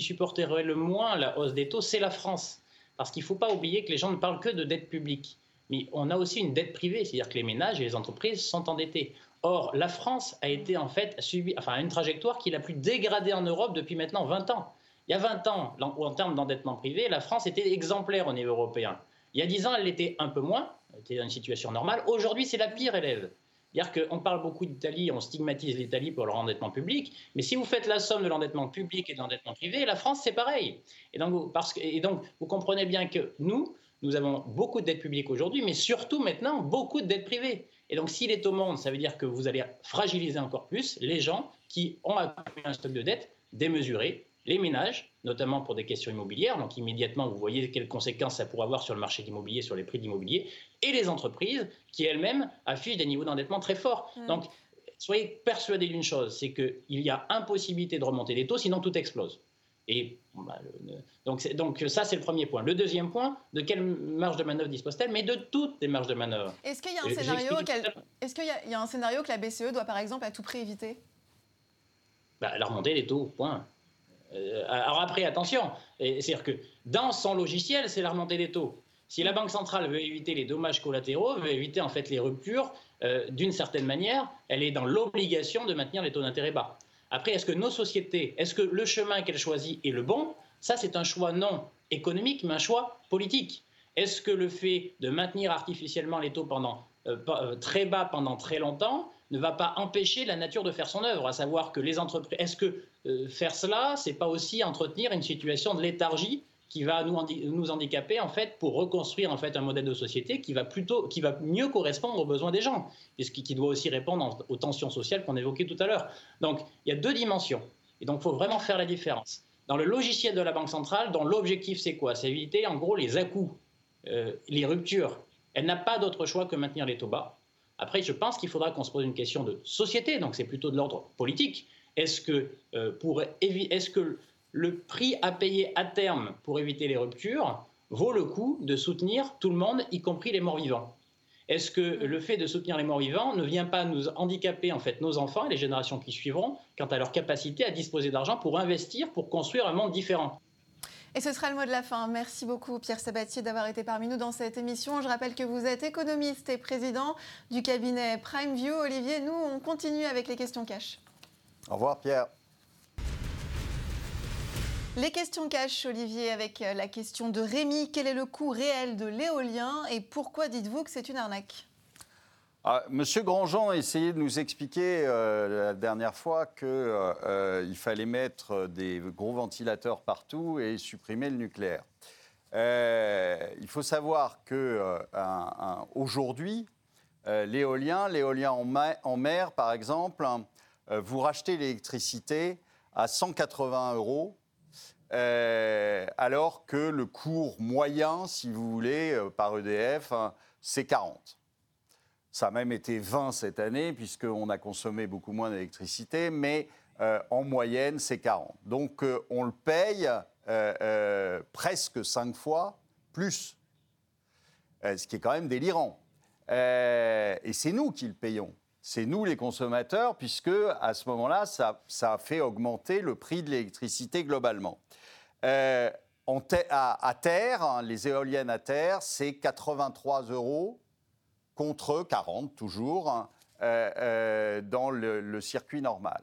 supporterait 0.01 0.63
le 0.63 0.75
moins 0.75 1.15
la 1.15 1.37
hausse 1.37 1.53
des 1.53 1.69
taux, 1.69 1.81
c'est 1.81 1.99
la 1.99 2.11
France. 2.11 2.61
Parce 2.97 3.09
qu'il 3.09 3.23
ne 3.23 3.27
faut 3.27 3.35
pas 3.35 3.51
oublier 3.51 3.83
que 3.85 3.91
les 3.91 3.97
gens 3.97 4.11
ne 4.11 4.17
parlent 4.17 4.39
que 4.39 4.49
de 4.49 4.63
dette 4.63 4.89
publique. 4.89 5.39
Mais 5.69 5.87
on 5.93 6.11
a 6.11 6.17
aussi 6.17 6.39
une 6.39 6.53
dette 6.53 6.73
privée, 6.73 7.05
c'est-à-dire 7.05 7.29
que 7.29 7.35
les 7.35 7.43
ménages 7.43 7.81
et 7.81 7.83
les 7.83 7.95
entreprises 7.95 8.45
sont 8.45 8.69
endettés. 8.69 9.15
Or, 9.41 9.71
la 9.73 9.87
France 9.87 10.37
a 10.41 10.49
été 10.49 10.77
en 10.77 10.87
fait 10.87 11.15
subi, 11.19 11.55
enfin, 11.57 11.79
une 11.79 11.87
trajectoire 11.87 12.37
qui 12.37 12.49
est 12.49 12.51
la 12.51 12.59
plus 12.59 12.75
dégradée 12.75 13.33
en 13.33 13.41
Europe 13.41 13.73
depuis 13.73 13.95
maintenant 13.95 14.25
20 14.25 14.51
ans. 14.51 14.73
Il 15.07 15.11
y 15.11 15.15
a 15.15 15.17
20 15.17 15.47
ans, 15.47 15.75
en 15.81 16.13
termes 16.13 16.35
d'endettement 16.35 16.75
privé, 16.75 17.09
la 17.09 17.19
France 17.19 17.45
était 17.47 17.73
exemplaire 17.73 18.27
au 18.27 18.33
niveau 18.33 18.51
européen. 18.51 18.97
Il 19.33 19.39
y 19.39 19.43
a 19.43 19.47
10 19.47 19.67
ans, 19.67 19.75
elle 19.75 19.85
l'était 19.85 20.15
un 20.19 20.29
peu 20.29 20.39
moins, 20.39 20.71
elle 20.93 20.99
était 20.99 21.17
dans 21.17 21.23
une 21.23 21.29
situation 21.29 21.71
normale. 21.71 22.03
Aujourd'hui, 22.07 22.45
c'est 22.45 22.57
la 22.57 22.69
pire 22.69 22.95
élève. 22.95 23.31
C'est-à-dire 23.73 24.07
qu'on 24.09 24.19
parle 24.19 24.41
beaucoup 24.41 24.65
d'Italie, 24.65 25.11
on 25.11 25.19
stigmatise 25.19 25.77
l'Italie 25.77 26.11
pour 26.11 26.25
leur 26.25 26.35
endettement 26.35 26.69
public, 26.69 27.15
mais 27.35 27.41
si 27.41 27.55
vous 27.55 27.65
faites 27.65 27.87
la 27.87 27.99
somme 27.99 28.23
de 28.23 28.27
l'endettement 28.27 28.67
public 28.67 29.09
et 29.09 29.13
de 29.13 29.19
l'endettement 29.19 29.53
privé, 29.53 29.85
la 29.85 29.95
France, 29.95 30.21
c'est 30.23 30.33
pareil. 30.33 30.79
Et 31.13 31.19
donc, 31.19 31.51
et 31.77 31.99
donc, 31.99 32.21
vous 32.39 32.45
comprenez 32.45 32.85
bien 32.85 33.07
que 33.07 33.33
nous, 33.39 33.75
nous 34.03 34.15
avons 34.15 34.43
beaucoup 34.47 34.81
de 34.81 34.85
dettes 34.85 35.01
publiques 35.01 35.29
aujourd'hui, 35.29 35.63
mais 35.63 35.73
surtout 35.73 36.21
maintenant, 36.21 36.61
beaucoup 36.61 37.01
de 37.01 37.07
dettes 37.07 37.25
privées. 37.25 37.67
Et 37.89 37.95
donc, 37.95 38.09
s'il 38.09 38.31
est 38.31 38.45
au 38.45 38.51
monde, 38.51 38.77
ça 38.77 38.91
veut 38.91 38.97
dire 38.97 39.17
que 39.17 39.25
vous 39.25 39.47
allez 39.47 39.63
fragiliser 39.81 40.39
encore 40.39 40.67
plus 40.67 40.97
les 41.01 41.19
gens 41.19 41.51
qui 41.67 41.99
ont 42.03 42.17
un 42.17 42.73
stock 42.73 42.91
de 42.91 43.01
dettes 43.01 43.35
démesuré, 43.53 44.27
les 44.45 44.59
ménages, 44.59 45.13
notamment 45.23 45.61
pour 45.61 45.75
des 45.75 45.85
questions 45.85 46.11
immobilières, 46.11 46.57
donc 46.57 46.75
immédiatement 46.77 47.29
vous 47.29 47.37
voyez 47.37 47.71
quelles 47.71 47.87
conséquences 47.87 48.37
ça 48.37 48.45
pourrait 48.45 48.65
avoir 48.65 48.83
sur 48.83 48.93
le 48.93 48.99
marché 48.99 49.23
d'immobilier, 49.23 49.61
sur 49.61 49.75
les 49.75 49.83
prix 49.83 49.99
d'immobilier, 49.99 50.49
et 50.81 50.91
les 50.91 51.07
entreprises 51.07 51.67
qui 51.91 52.03
elles-mêmes 52.03 52.49
affichent 52.65 52.97
des 52.97 53.05
niveaux 53.05 53.23
d'endettement 53.23 53.59
très 53.59 53.75
forts. 53.75 54.13
Mm. 54.17 54.27
Donc 54.27 54.43
soyez 54.97 55.41
persuadés 55.45 55.87
d'une 55.87 56.03
chose, 56.03 56.37
c'est 56.37 56.53
qu'il 56.53 56.83
y 56.89 57.09
a 57.09 57.25
impossibilité 57.29 57.99
de 57.99 58.05
remonter 58.05 58.35
les 58.35 58.47
taux, 58.47 58.57
sinon 58.57 58.79
tout 58.79 58.97
explose. 58.97 59.41
Et 59.87 60.21
bah, 60.33 60.59
donc, 61.25 61.45
donc, 61.55 61.83
ça, 61.87 62.05
c'est 62.05 62.15
le 62.15 62.21
premier 62.21 62.45
point. 62.45 62.63
Le 62.63 62.73
deuxième 62.73 63.11
point, 63.11 63.37
de 63.51 63.61
quelle 63.61 63.83
marge 63.83 64.37
de 64.37 64.43
manœuvre 64.43 64.69
dispose-t-elle? 64.69 65.11
Mais 65.11 65.23
de 65.23 65.35
toutes 65.35 65.75
les 65.81 65.89
marges 65.89 66.07
de 66.07 66.13
manœuvre. 66.13 66.53
Est-ce 66.63 66.81
qu'il 66.81 66.93
y, 66.93 66.97
a 66.97 67.01
un 67.03 67.09
scénario 67.09 67.51
est-ce 68.21 68.33
qu'il 68.33 68.45
y, 68.45 68.73
a 68.73 68.81
un 68.81 68.87
scénario 68.87 69.23
que 69.23 69.27
la 69.27 69.37
BCE 69.37 69.73
doit, 69.73 69.83
par 69.83 69.97
exemple, 69.97 70.23
à 70.23 70.31
tout 70.31 70.41
prix 70.41 70.59
éviter? 70.59 71.03
Bah, 72.39 72.57
La 72.57 72.65
remontée 72.65 72.93
des 72.93 73.05
taux, 73.05 73.25
point. 73.25 73.67
Euh, 74.33 74.63
alors 74.67 75.01
après, 75.01 75.23
attention, 75.25 75.71
c'est-à-dire 75.99 76.43
que 76.43 76.51
dans 76.85 77.11
son 77.11 77.35
logiciel, 77.35 77.89
c'est 77.89 78.01
la 78.01 78.09
remontée 78.09 78.37
des 78.37 78.51
taux. 78.51 78.83
Si 79.07 79.21
la 79.21 79.31
Banque 79.31 79.51
centrale 79.51 79.89
veut 79.91 80.01
éviter 80.01 80.33
les 80.33 80.45
dommages 80.45 80.81
collatéraux, 80.81 81.35
veut 81.35 81.51
éviter 81.51 81.81
en 81.81 81.89
fait 81.89 82.09
les 82.09 82.19
ruptures, 82.19 82.73
euh, 83.03 83.29
d'une 83.29 83.51
certaine 83.51 83.85
manière, 83.85 84.27
elle 84.47 84.63
est 84.63 84.71
dans 84.71 84.85
l'obligation 84.85 85.65
de 85.65 85.73
maintenir 85.73 86.01
les 86.01 86.11
taux 86.11 86.21
d'intérêt 86.21 86.51
bas. 86.51 86.79
Après, 87.11 87.31
est-ce 87.33 87.45
que 87.45 87.51
nos 87.51 87.69
sociétés, 87.69 88.33
est-ce 88.37 88.55
que 88.55 88.63
le 88.63 88.85
chemin 88.85 89.21
qu'elles 89.21 89.37
choisissent 89.37 89.77
est 89.83 89.91
le 89.91 90.01
bon? 90.01 90.33
Ça, 90.61 90.77
c'est 90.77 90.95
un 90.95 91.03
choix 91.03 91.31
non 91.31 91.65
économique, 91.91 92.43
mais 92.43 92.55
un 92.55 92.59
choix 92.59 93.01
politique. 93.09 93.63
Est-ce 93.95 94.21
que 94.21 94.31
le 94.31 94.49
fait 94.49 94.95
de 94.99 95.09
maintenir 95.09 95.51
artificiellement 95.51 96.17
les 96.17 96.33
taux 96.33 96.45
pendant, 96.45 96.87
euh, 97.05 97.55
très 97.57 97.85
bas 97.85 98.05
pendant 98.05 98.35
très 98.35 98.57
longtemps 98.57 99.11
ne 99.29 99.37
va 99.37 99.51
pas 99.51 99.73
empêcher 99.77 100.25
la 100.25 100.35
nature 100.35 100.63
de 100.63 100.71
faire 100.71 100.87
son 100.87 101.03
œuvre, 101.03 101.27
à 101.27 101.33
savoir 101.33 101.71
que 101.71 101.79
les 101.79 101.99
entreprises. 101.99 102.37
Est-ce 102.39 102.55
que 102.55 102.65
euh, 102.65 102.85
faire 103.29 103.53
cela, 103.53 103.95
c'est 103.97 104.13
pas 104.13 104.27
aussi 104.27 104.63
entretenir 104.63 105.11
une 105.11 105.21
situation 105.21 105.73
de 105.73 105.81
léthargie 105.81 106.43
qui 106.73 106.83
va 106.83 107.03
nous, 107.03 107.15
nous 107.51 107.69
handicaper 107.69 108.19
en 108.19 108.27
fait 108.27 108.57
pour 108.57 108.73
reconstruire 108.73 109.31
en 109.31 109.37
fait 109.37 109.55
un 109.55 109.61
modèle 109.61 109.85
de 109.85 109.93
société 109.93 110.41
qui 110.41 110.53
va 110.53 110.65
plutôt, 110.65 111.07
qui 111.07 111.21
va 111.21 111.37
mieux 111.39 111.69
correspondre 111.69 112.17
aux 112.17 112.25
besoins 112.25 112.49
des 112.49 112.61
gens, 112.61 112.89
et 113.19 113.23
qui, 113.25 113.53
doit 113.53 113.67
aussi 113.67 113.89
répondre 113.89 114.43
aux 114.49 114.55
tensions 114.55 114.89
sociales 114.89 115.23
qu'on 115.23 115.37
évoquait 115.37 115.67
tout 115.67 115.75
à 115.79 115.85
l'heure. 115.85 116.07
Donc 116.41 116.61
il 116.85 116.89
y 116.89 116.91
a 116.91 116.99
deux 116.99 117.13
dimensions, 117.13 117.61
et 118.01 118.05
donc 118.05 118.21
il 118.21 118.23
faut 118.23 118.31
vraiment 118.31 118.57
faire 118.57 118.79
la 118.79 118.87
différence. 118.87 119.43
Dans 119.67 119.77
le 119.77 119.85
logiciel 119.85 120.33
de 120.33 120.41
la 120.41 120.51
Banque 120.51 120.69
centrale, 120.69 121.11
dont 121.11 121.23
l'objectif 121.23 121.79
c'est 121.79 121.95
quoi? 121.95 122.15
C'est 122.15 122.31
éviter 122.31 122.65
en 122.65 122.75
gros 122.75 122.95
les 122.95 123.17
à-coups, 123.17 123.53
euh, 124.07 124.33
les 124.49 124.65
ruptures. 124.65 125.19
Elle 125.53 125.67
n'a 125.67 125.77
pas 125.77 125.99
d'autre 125.99 126.25
choix 126.25 126.47
que 126.47 126.55
maintenir 126.55 126.87
les 126.87 126.97
taux 126.97 127.05
bas. 127.05 127.37
Après, 127.77 128.01
je 128.01 128.13
pense 128.13 128.37
qu'il 128.39 128.49
faudra 128.49 128.71
qu'on 128.71 128.83
se 128.83 128.89
pose 128.89 129.03
une 129.03 129.13
question 129.13 129.43
de 129.43 129.59
société, 129.63 130.17
donc 130.17 130.33
c'est 130.33 130.43
plutôt 130.43 130.71
de 130.71 130.77
l'ordre 130.77 131.11
politique. 131.17 131.67
Est-ce 131.95 132.21
que, 132.21 132.49
euh, 132.75 132.93
est 133.41 133.93
que 133.93 134.17
le 134.51 134.77
prix 134.77 135.15
à 135.21 135.31
payer 135.31 135.71
à 135.77 135.85
terme 135.85 136.33
pour 136.43 136.59
éviter 136.59 136.87
les 136.87 136.97
ruptures 136.97 137.65
vaut 137.89 138.11
le 138.11 138.23
coup 138.23 138.57
de 138.61 138.75
soutenir 138.75 139.35
tout 139.39 139.49
le 139.49 139.55
monde, 139.55 139.83
y 139.91 140.01
compris 140.01 140.31
les 140.31 140.41
morts 140.41 140.57
vivants? 140.57 140.95
Est-ce 141.49 141.71
que 141.71 141.81
le 141.81 142.19
fait 142.21 142.37
de 142.37 142.47
soutenir 142.47 142.77
les 142.77 142.83
morts-vivants 142.83 143.35
ne 143.35 143.43
vient 143.43 143.65
pas 143.65 143.83
nous 143.83 144.07
handicaper 144.15 144.71
en 144.71 144.79
fait 144.79 145.01
nos 145.01 145.17
enfants 145.17 145.45
et 145.45 145.49
les 145.49 145.57
générations 145.57 145.99
qui 145.99 146.11
suivront 146.11 146.57
quant 146.77 146.85
à 146.85 146.97
leur 146.97 147.11
capacité 147.11 147.65
à 147.65 147.71
disposer 147.71 148.11
d'argent 148.11 148.37
pour 148.37 148.57
investir, 148.57 149.11
pour 149.11 149.29
construire 149.29 149.67
un 149.67 149.73
monde 149.73 149.91
différent? 149.91 150.39
Et 151.15 151.21
ce 151.21 151.31
sera 151.31 151.49
le 151.49 151.55
mot 151.55 151.65
de 151.65 151.69
la 151.69 151.83
fin. 151.83 152.07
Merci 152.07 152.45
beaucoup 152.45 152.79
Pierre 152.79 152.99
Sabatier 152.99 153.41
d'avoir 153.41 153.67
été 153.67 153.83
parmi 153.83 154.07
nous 154.07 154.17
dans 154.17 154.31
cette 154.31 154.57
émission. 154.57 155.01
Je 155.01 155.07
rappelle 155.07 155.35
que 155.35 155.43
vous 155.43 155.65
êtes 155.65 155.83
économiste 155.83 156.49
et 156.49 156.57
président 156.57 157.15
du 157.51 157.61
cabinet 157.61 158.17
PrimeView. 158.17 158.73
Olivier, 158.73 159.19
nous, 159.19 159.33
on 159.33 159.59
continue 159.59 160.05
avec 160.05 160.27
les 160.27 160.35
questions 160.35 160.65
cash. 160.65 160.97
Au 161.69 161.75
revoir 161.75 161.99
Pierre. 161.99 162.27
Les 164.95 165.09
questions 165.09 165.49
cash, 165.49 165.87
Olivier, 165.87 166.29
avec 166.29 166.61
euh, 166.61 166.75
la 166.75 166.87
question 166.87 167.29
de 167.29 167.41
Rémi. 167.41 167.91
Quel 167.91 168.05
est 168.05 168.13
le 168.13 168.27
coût 168.27 168.49
réel 168.49 168.95
de 168.95 169.07
l'éolien 169.07 169.83
et 169.89 170.01
pourquoi 170.01 170.49
dites-vous 170.49 170.83
que 170.83 170.91
c'est 170.91 171.09
une 171.09 171.17
arnaque? 171.17 171.67
Ah, 172.63 172.83
Monsieur 172.89 173.23
Grandjean 173.23 173.69
a 173.69 173.75
essayé 173.75 174.13
de 174.13 174.19
nous 174.19 174.37
expliquer 174.37 175.03
euh, 175.07 175.65
la 175.65 175.73
dernière 175.73 176.15
fois 176.15 176.45
qu'il 176.45 176.67
euh, 176.67 177.73
fallait 177.73 178.05
mettre 178.05 178.67
des 178.67 179.01
gros 179.03 179.33
ventilateurs 179.33 180.01
partout 180.01 180.59
et 180.59 180.77
supprimer 180.77 181.31
le 181.31 181.37
nucléaire. 181.37 181.83
il 182.53 183.67
faut 183.67 183.81
savoir 183.81 184.43
que 184.45 184.99
aujourd'hui, 185.95 186.67
l'éolien, 187.25 188.07
l'éolien 188.09 188.51
en, 188.51 189.17
mer, 189.17 189.51
par 189.53 189.73
exemple, 189.73 190.23
vous 190.89 191.19
rachetez 191.19 191.57
l'électricité 191.57 192.59
à 192.93 193.07
180 193.07 193.95
euros 193.95 194.37
euh, 195.13 196.07
alors 196.17 196.65
que 196.65 196.89
le 196.89 197.05
cours 197.05 197.55
moyen, 197.59 198.25
si 198.25 198.49
vous 198.49 198.71
voulez, 198.71 199.11
euh, 199.11 199.29
par 199.29 199.57
EDF, 199.57 200.11
hein, 200.11 200.33
c'est 200.59 200.85
40. 200.85 201.37
Ça 202.31 202.47
a 202.47 202.51
même 202.51 202.71
été 202.71 202.97
20 202.97 203.31
cette 203.31 203.59
année, 203.59 203.93
puisqu'on 203.93 204.49
a 204.49 204.57
consommé 204.57 205.05
beaucoup 205.05 205.31
moins 205.31 205.51
d'électricité, 205.51 206.31
mais 206.31 206.67
euh, 206.99 207.19
en 207.29 207.43
moyenne, 207.43 207.99
c'est 207.99 208.17
40. 208.17 208.55
Donc 208.65 209.03
on 209.29 209.43
le 209.43 209.51
paye 209.51 210.09
presque 211.53 212.03
5 212.03 212.35
fois 212.35 212.79
plus, 213.13 213.55
ce 214.83 215.07
qui 215.07 215.17
est 215.17 215.19
quand 215.19 215.31
même 215.31 215.47
délirant. 215.47 215.99
et 216.49 217.53
c'est 217.53 217.71
nous 217.71 217.91
qui 217.91 218.07
le 218.07 218.15
payons. 218.15 218.53
C'est 218.85 219.05
nous 219.05 219.23
les 219.23 219.37
consommateurs, 219.37 220.17
puisque 220.17 220.51
à 220.81 220.93
ce 220.93 221.07
moment-là, 221.07 221.45
ça, 221.45 221.81
ça 221.87 222.15
a 222.15 222.17
fait 222.17 222.41
augmenter 222.41 222.99
le 222.99 223.15
prix 223.15 223.41
de 223.41 223.49
l'électricité 223.49 224.25
globalement. 224.25 224.77
Euh, 225.45 225.89
à, 226.69 227.17
terre, 227.21 227.63
hein, 227.63 227.81
les 227.81 228.09
éoliennes 228.09 228.49
à 228.49 228.59
terre, 228.59 229.01
c'est 229.01 229.35
83 229.35 230.23
euros 230.23 230.81
contre 231.55 232.03
40 232.03 232.57
toujours 232.57 233.09
hein, 233.09 233.29
euh, 233.61 233.89
euh, 233.97 234.61
dans 234.61 234.89
le, 234.89 235.39
circuit 235.39 235.81
normal. 235.81 236.21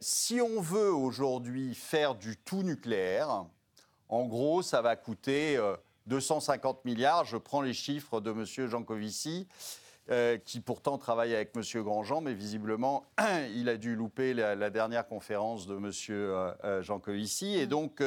si 0.00 0.40
on 0.40 0.60
veut 0.60 0.92
aujourd'hui 0.92 1.76
faire 1.76 2.16
du 2.16 2.36
tout 2.36 2.64
nucléaire, 2.64 3.44
en 4.08 4.24
gros, 4.26 4.62
ça 4.62 4.82
va 4.82 4.96
coûter 4.96 5.56
250 6.06 6.84
milliards. 6.84 7.24
Je 7.24 7.36
prends 7.36 7.62
les 7.62 7.74
chiffres 7.74 8.20
de 8.20 8.32
M. 8.32 8.44
Jancovici. 8.68 9.46
Qui 10.44 10.60
pourtant 10.60 10.98
travaille 10.98 11.34
avec 11.34 11.52
M. 11.56 11.82
Grandjean, 11.82 12.20
mais 12.20 12.34
visiblement, 12.34 13.04
il 13.54 13.68
a 13.68 13.76
dû 13.76 13.96
louper 13.96 14.34
la, 14.34 14.70
dernière 14.70 15.06
conférence 15.06 15.66
de 15.66 15.76
M. 15.76 15.90
Euh, 16.10 16.82
Jancovici. 16.82 17.56
Et 17.56 17.66
donc, 17.66 18.02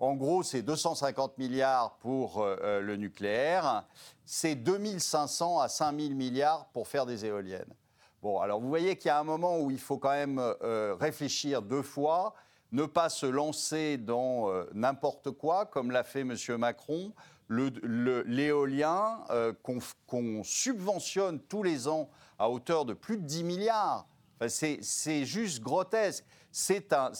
en 0.00 0.14
gros, 0.14 0.42
c'est 0.42 0.62
250 0.62 1.38
milliards 1.38 1.96
pour 1.98 2.42
euh, 2.42 2.56
euh, 2.62 2.80
le 2.80 2.96
nucléaire, 2.96 3.86
c'est 4.24 4.54
2500 4.54 5.60
à 5.60 5.68
5000 5.68 6.16
milliards 6.16 6.66
pour 6.72 6.88
faire 6.88 7.06
des 7.06 7.24
éoliennes. 7.24 7.72
Bon, 8.20 8.40
alors 8.40 8.60
vous 8.60 8.68
voyez 8.68 8.96
qu'il 8.96 9.08
y 9.08 9.10
a 9.10 9.18
un 9.18 9.24
moment 9.24 9.58
où 9.60 9.70
il 9.70 9.78
faut 9.78 9.98
quand 9.98 10.10
même 10.10 10.38
euh, 10.38 10.96
réfléchir 10.98 11.62
deux 11.62 11.82
fois, 11.82 12.34
ne 12.72 12.86
pas 12.86 13.08
se 13.08 13.26
lancer 13.26 13.96
dans 13.96 14.50
n'importe 14.72 15.30
quoi, 15.30 15.64
comme 15.66 15.92
l'a 15.92 16.02
fait 16.02 16.20
M. 16.20 16.34
Macron. 16.58 17.12
L'éolien 17.48 19.20
qu'on 19.62 20.42
subventionne 20.44 21.40
tous 21.40 21.62
les 21.62 21.88
ans 21.88 22.08
à 22.38 22.50
hauteur 22.50 22.84
de 22.84 22.94
plus 22.94 23.18
de 23.18 23.22
10 23.24 23.44
milliards, 23.44 24.06
c'est 24.48 25.24
juste 25.24 25.62
grotesque. 25.62 26.24
C'est 26.50 26.92
un, 26.92 27.10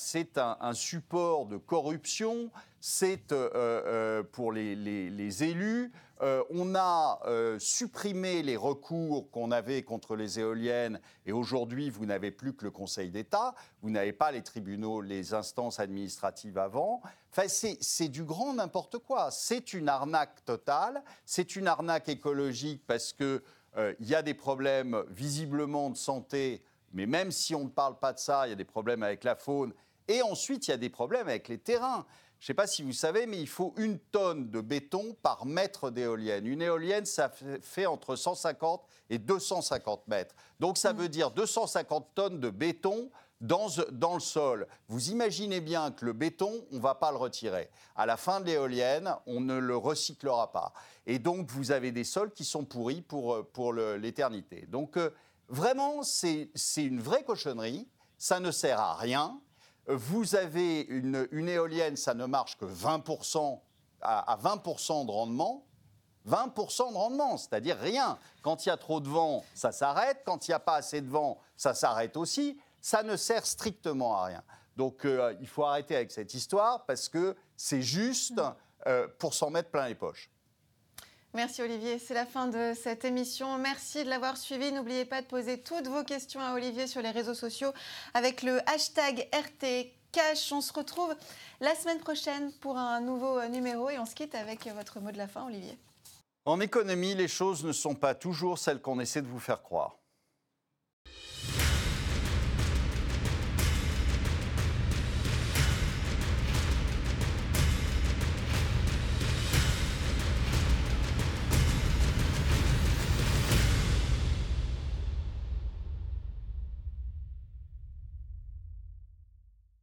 un, 0.61 0.75
support 0.75 1.47
de 1.47 1.57
corruption, 1.57 2.51
c'est 2.81 3.33
euh, 3.33 3.51
euh, 3.55 4.23
pour 4.23 4.53
les, 4.53 5.43
élus. 5.43 5.91
Euh, 6.23 6.45
on 6.51 6.75
a 6.75 7.21
supprimé 7.59 8.43
les 8.43 8.57
recours 8.57 9.31
qu'on 9.31 9.51
avait 9.51 9.83
contre 9.83 10.17
les 10.17 10.39
éoliennes 10.39 11.01
et 11.27 11.33
aujourd'hui, 11.33 11.91
vous 11.91 12.07
n'avez 12.07 12.31
plus 12.31 12.55
que 12.55 12.65
le 12.65 12.71
Conseil 12.71 13.11
d'État, 13.11 13.55
vous 13.83 13.91
n'avez 13.91 14.13
pas 14.13 14.31
les 14.31 14.43
tribunaux, 14.43 15.01
les 15.01 15.35
instances 15.35 15.81
administratives 15.81 16.59
avant. 16.59 17.03
Enfin, 17.31 17.49
c'est 17.49 18.09
du 18.09 18.23
grand 18.23 18.55
n'importe 18.55 18.99
quoi. 18.99 19.31
C'est 19.31 19.73
une 19.75 19.89
arnaque 19.89 20.45
totale, 20.45 21.03
c'est 21.25 21.57
une 21.57 21.67
arnaque 21.67 22.09
écologique 22.09 22.83
parce 22.87 23.13
qu'il 23.13 23.41
il 23.99 24.07
y 24.07 24.15
a 24.15 24.23
des 24.23 24.35
problèmes 24.35 25.03
visiblement 25.11 25.91
de 25.91 25.97
santé 25.97 26.63
mais 26.95 27.07
même 27.07 27.33
si 27.33 27.55
on 27.55 27.65
ne 27.65 27.69
parle 27.69 27.99
pas 27.99 28.13
de 28.13 28.19
ça, 28.19 28.47
il 28.47 28.51
y 28.51 28.53
a 28.53 28.57
des 28.57 28.65
problèmes 28.65 29.03
avec 29.03 29.25
la 29.25 29.35
faune. 29.35 29.75
Et 30.07 30.23
ensuite, 30.23 30.69
il 30.69 30.71
y 30.71 30.75
a 30.75 30.79
des 30.79 30.91
problèmes 30.91 31.29
avec 31.29 31.49
les 31.49 31.59
terrains. 31.59 32.07
Je 32.41 32.45
ne 32.45 32.47
sais 32.49 32.55
pas 32.55 32.67
si 32.67 32.83
vous 32.83 32.93
savez, 32.93 33.27
mais 33.27 33.41
il 33.41 33.49
faut 33.49 33.75
une 33.79 33.99
tonne 33.99 34.51
de 34.51 34.61
béton 34.61 35.17
par 35.23 35.47
mètre 35.47 35.91
d'éolienne. 35.91 36.47
Une 36.47 36.63
éolienne, 36.63 37.07
ça 37.07 37.31
fait 37.63 37.87
entre 37.87 38.17
150 38.17 38.83
et 39.11 39.19
250 39.19 40.09
mètres. 40.09 40.35
Donc 40.61 40.77
ça 40.77 40.93
mmh. 40.93 40.97
veut 40.97 41.09
dire 41.09 41.31
250 41.31 42.15
tonnes 42.15 42.41
de 42.41 42.51
béton 42.51 43.11
dans, 43.41 43.69
dans, 43.93 44.15
le 44.15 44.21
sol. 44.21 44.67
Vous 44.89 45.11
imaginez 45.11 45.61
bien 45.61 45.91
que 45.91 46.05
le 46.05 46.13
béton, 46.13 46.67
on 46.71 46.77
ne 46.77 46.81
va 46.81 46.95
pas 46.95 47.11
le 47.11 47.17
retirer. 47.17 47.69
À 47.97 48.07
la 48.07 48.17
fin 48.17 48.41
de 48.41 48.47
l'éolienne, 48.47 49.15
on 49.27 49.41
ne 49.41 49.59
le 49.59 49.77
recyclera 49.77 50.53
pas. 50.53 50.73
Et 51.07 51.19
donc, 51.19 51.51
vous 51.51 51.71
avez 51.71 51.93
des 51.93 52.05
sols 52.05 52.33
qui 52.33 52.45
sont 52.45 52.65
pourris 52.65 53.03
pour, 53.03 53.47
pour 53.53 53.73
l'éternité. 53.73 54.67
Donc, 54.69 54.97
euh, 54.97 55.11
Vraiment, 55.49 56.03
c'est 56.03 56.51
une 56.79 57.01
vraie 57.01 57.23
cochonnerie. 57.23 57.87
Ça 58.17 58.41
ne 58.41 58.51
sert 58.51 58.81
à 58.81 58.95
rien. 58.95 59.41
Vous 59.87 60.35
avez 60.35 60.81
une, 60.81 61.49
éolienne, 61.49 61.97
ça 61.97 62.15
ne 62.15 62.25
marche 62.25 62.57
que 62.57 62.65
20% 62.65 63.61
à, 64.01 64.39
20% 64.43 65.07
de 65.07 65.11
rendement. 65.11 65.67
20% 66.27 66.91
de 66.93 66.97
rendement, 66.97 67.37
c'est-à-dire 67.37 67.77
rien. 67.79 68.19
Quand 68.43 68.65
il 68.65 68.71
y 68.71 68.73
a 68.73 68.79
trop 68.79 69.01
de 69.01 69.09
vent, 69.09 69.45
ça 69.55 69.73
s'arrête. 69.73 70.23
Quand 70.25 70.49
il 70.49 70.53
n'y 70.53 70.55
a 70.55 70.61
pas 70.61 70.77
assez 70.77 71.03
de 71.03 71.09
vent, 71.09 71.39
ça 71.57 71.75
s'arrête 71.75 72.17
aussi. 72.17 72.59
Ça 72.81 73.03
ne 73.03 73.17
sert 73.17 73.45
strictement 73.45 74.17
à 74.17 74.25
rien. 74.25 74.43
Donc 74.77 75.05
euh, 75.05 75.37
il 75.41 75.47
faut 75.47 75.65
arrêter 75.65 75.95
avec 75.95 76.11
cette 76.11 76.33
histoire 76.33 76.87
parce 76.87 77.09
que 77.11 77.37
c'est 77.57 77.83
juste 77.83 78.41
euh, 78.87 79.07
pour 79.19 79.35
s'en 79.35 79.51
mettre 79.51 79.71
plein 79.71 79.87
les 79.87 79.95
poches. 79.95 80.31
Merci 81.35 81.63
Olivier, 81.63 81.99
c'est 81.99 82.15
la 82.15 82.27
fin 82.27 82.47
de 82.47 82.75
cette 82.81 83.05
émission. 83.05 83.59
Merci 83.59 84.05
de 84.05 84.09
l'avoir 84.09 84.37
suivi. 84.37 84.71
N'oubliez 84.71 85.05
pas 85.05 85.21
de 85.21 85.27
poser 85.27 85.61
toutes 85.61 85.89
vos 85.89 86.05
questions 86.05 86.41
à 86.41 86.55
Olivier 86.55 86.87
sur 86.87 87.03
les 87.03 87.11
réseaux 87.11 87.35
sociaux 87.35 87.73
avec 88.15 88.45
le 88.45 88.61
hashtag 88.71 89.29
RTCash. 89.33 90.53
On 90.53 90.61
se 90.61 90.73
retrouve 90.73 91.13
la 91.61 91.75
semaine 91.75 91.99
prochaine 91.99 92.53
pour 92.61 92.79
un 92.79 93.01
nouveau 93.01 93.45
numéro 93.49 93.91
et 93.91 93.99
on 93.99 94.07
se 94.07 94.15
quitte 94.15 94.37
avec 94.37 94.69
votre 94.69 95.01
mot 95.01 95.11
de 95.11 95.19
la 95.19 95.27
fin, 95.27 95.45
Olivier. 95.45 95.77
En 96.45 96.61
économie, 96.61 97.17
les 97.17 97.27
choses 97.27 97.65
ne 97.65 97.73
sont 97.73 97.97
pas 97.97 98.15
toujours 98.15 98.57
celles 98.57 98.81
qu'on 98.81 99.01
essaie 99.01 99.23
de 99.23 99.27
vous 99.27 99.41
faire 99.41 99.61
croire. 99.61 99.97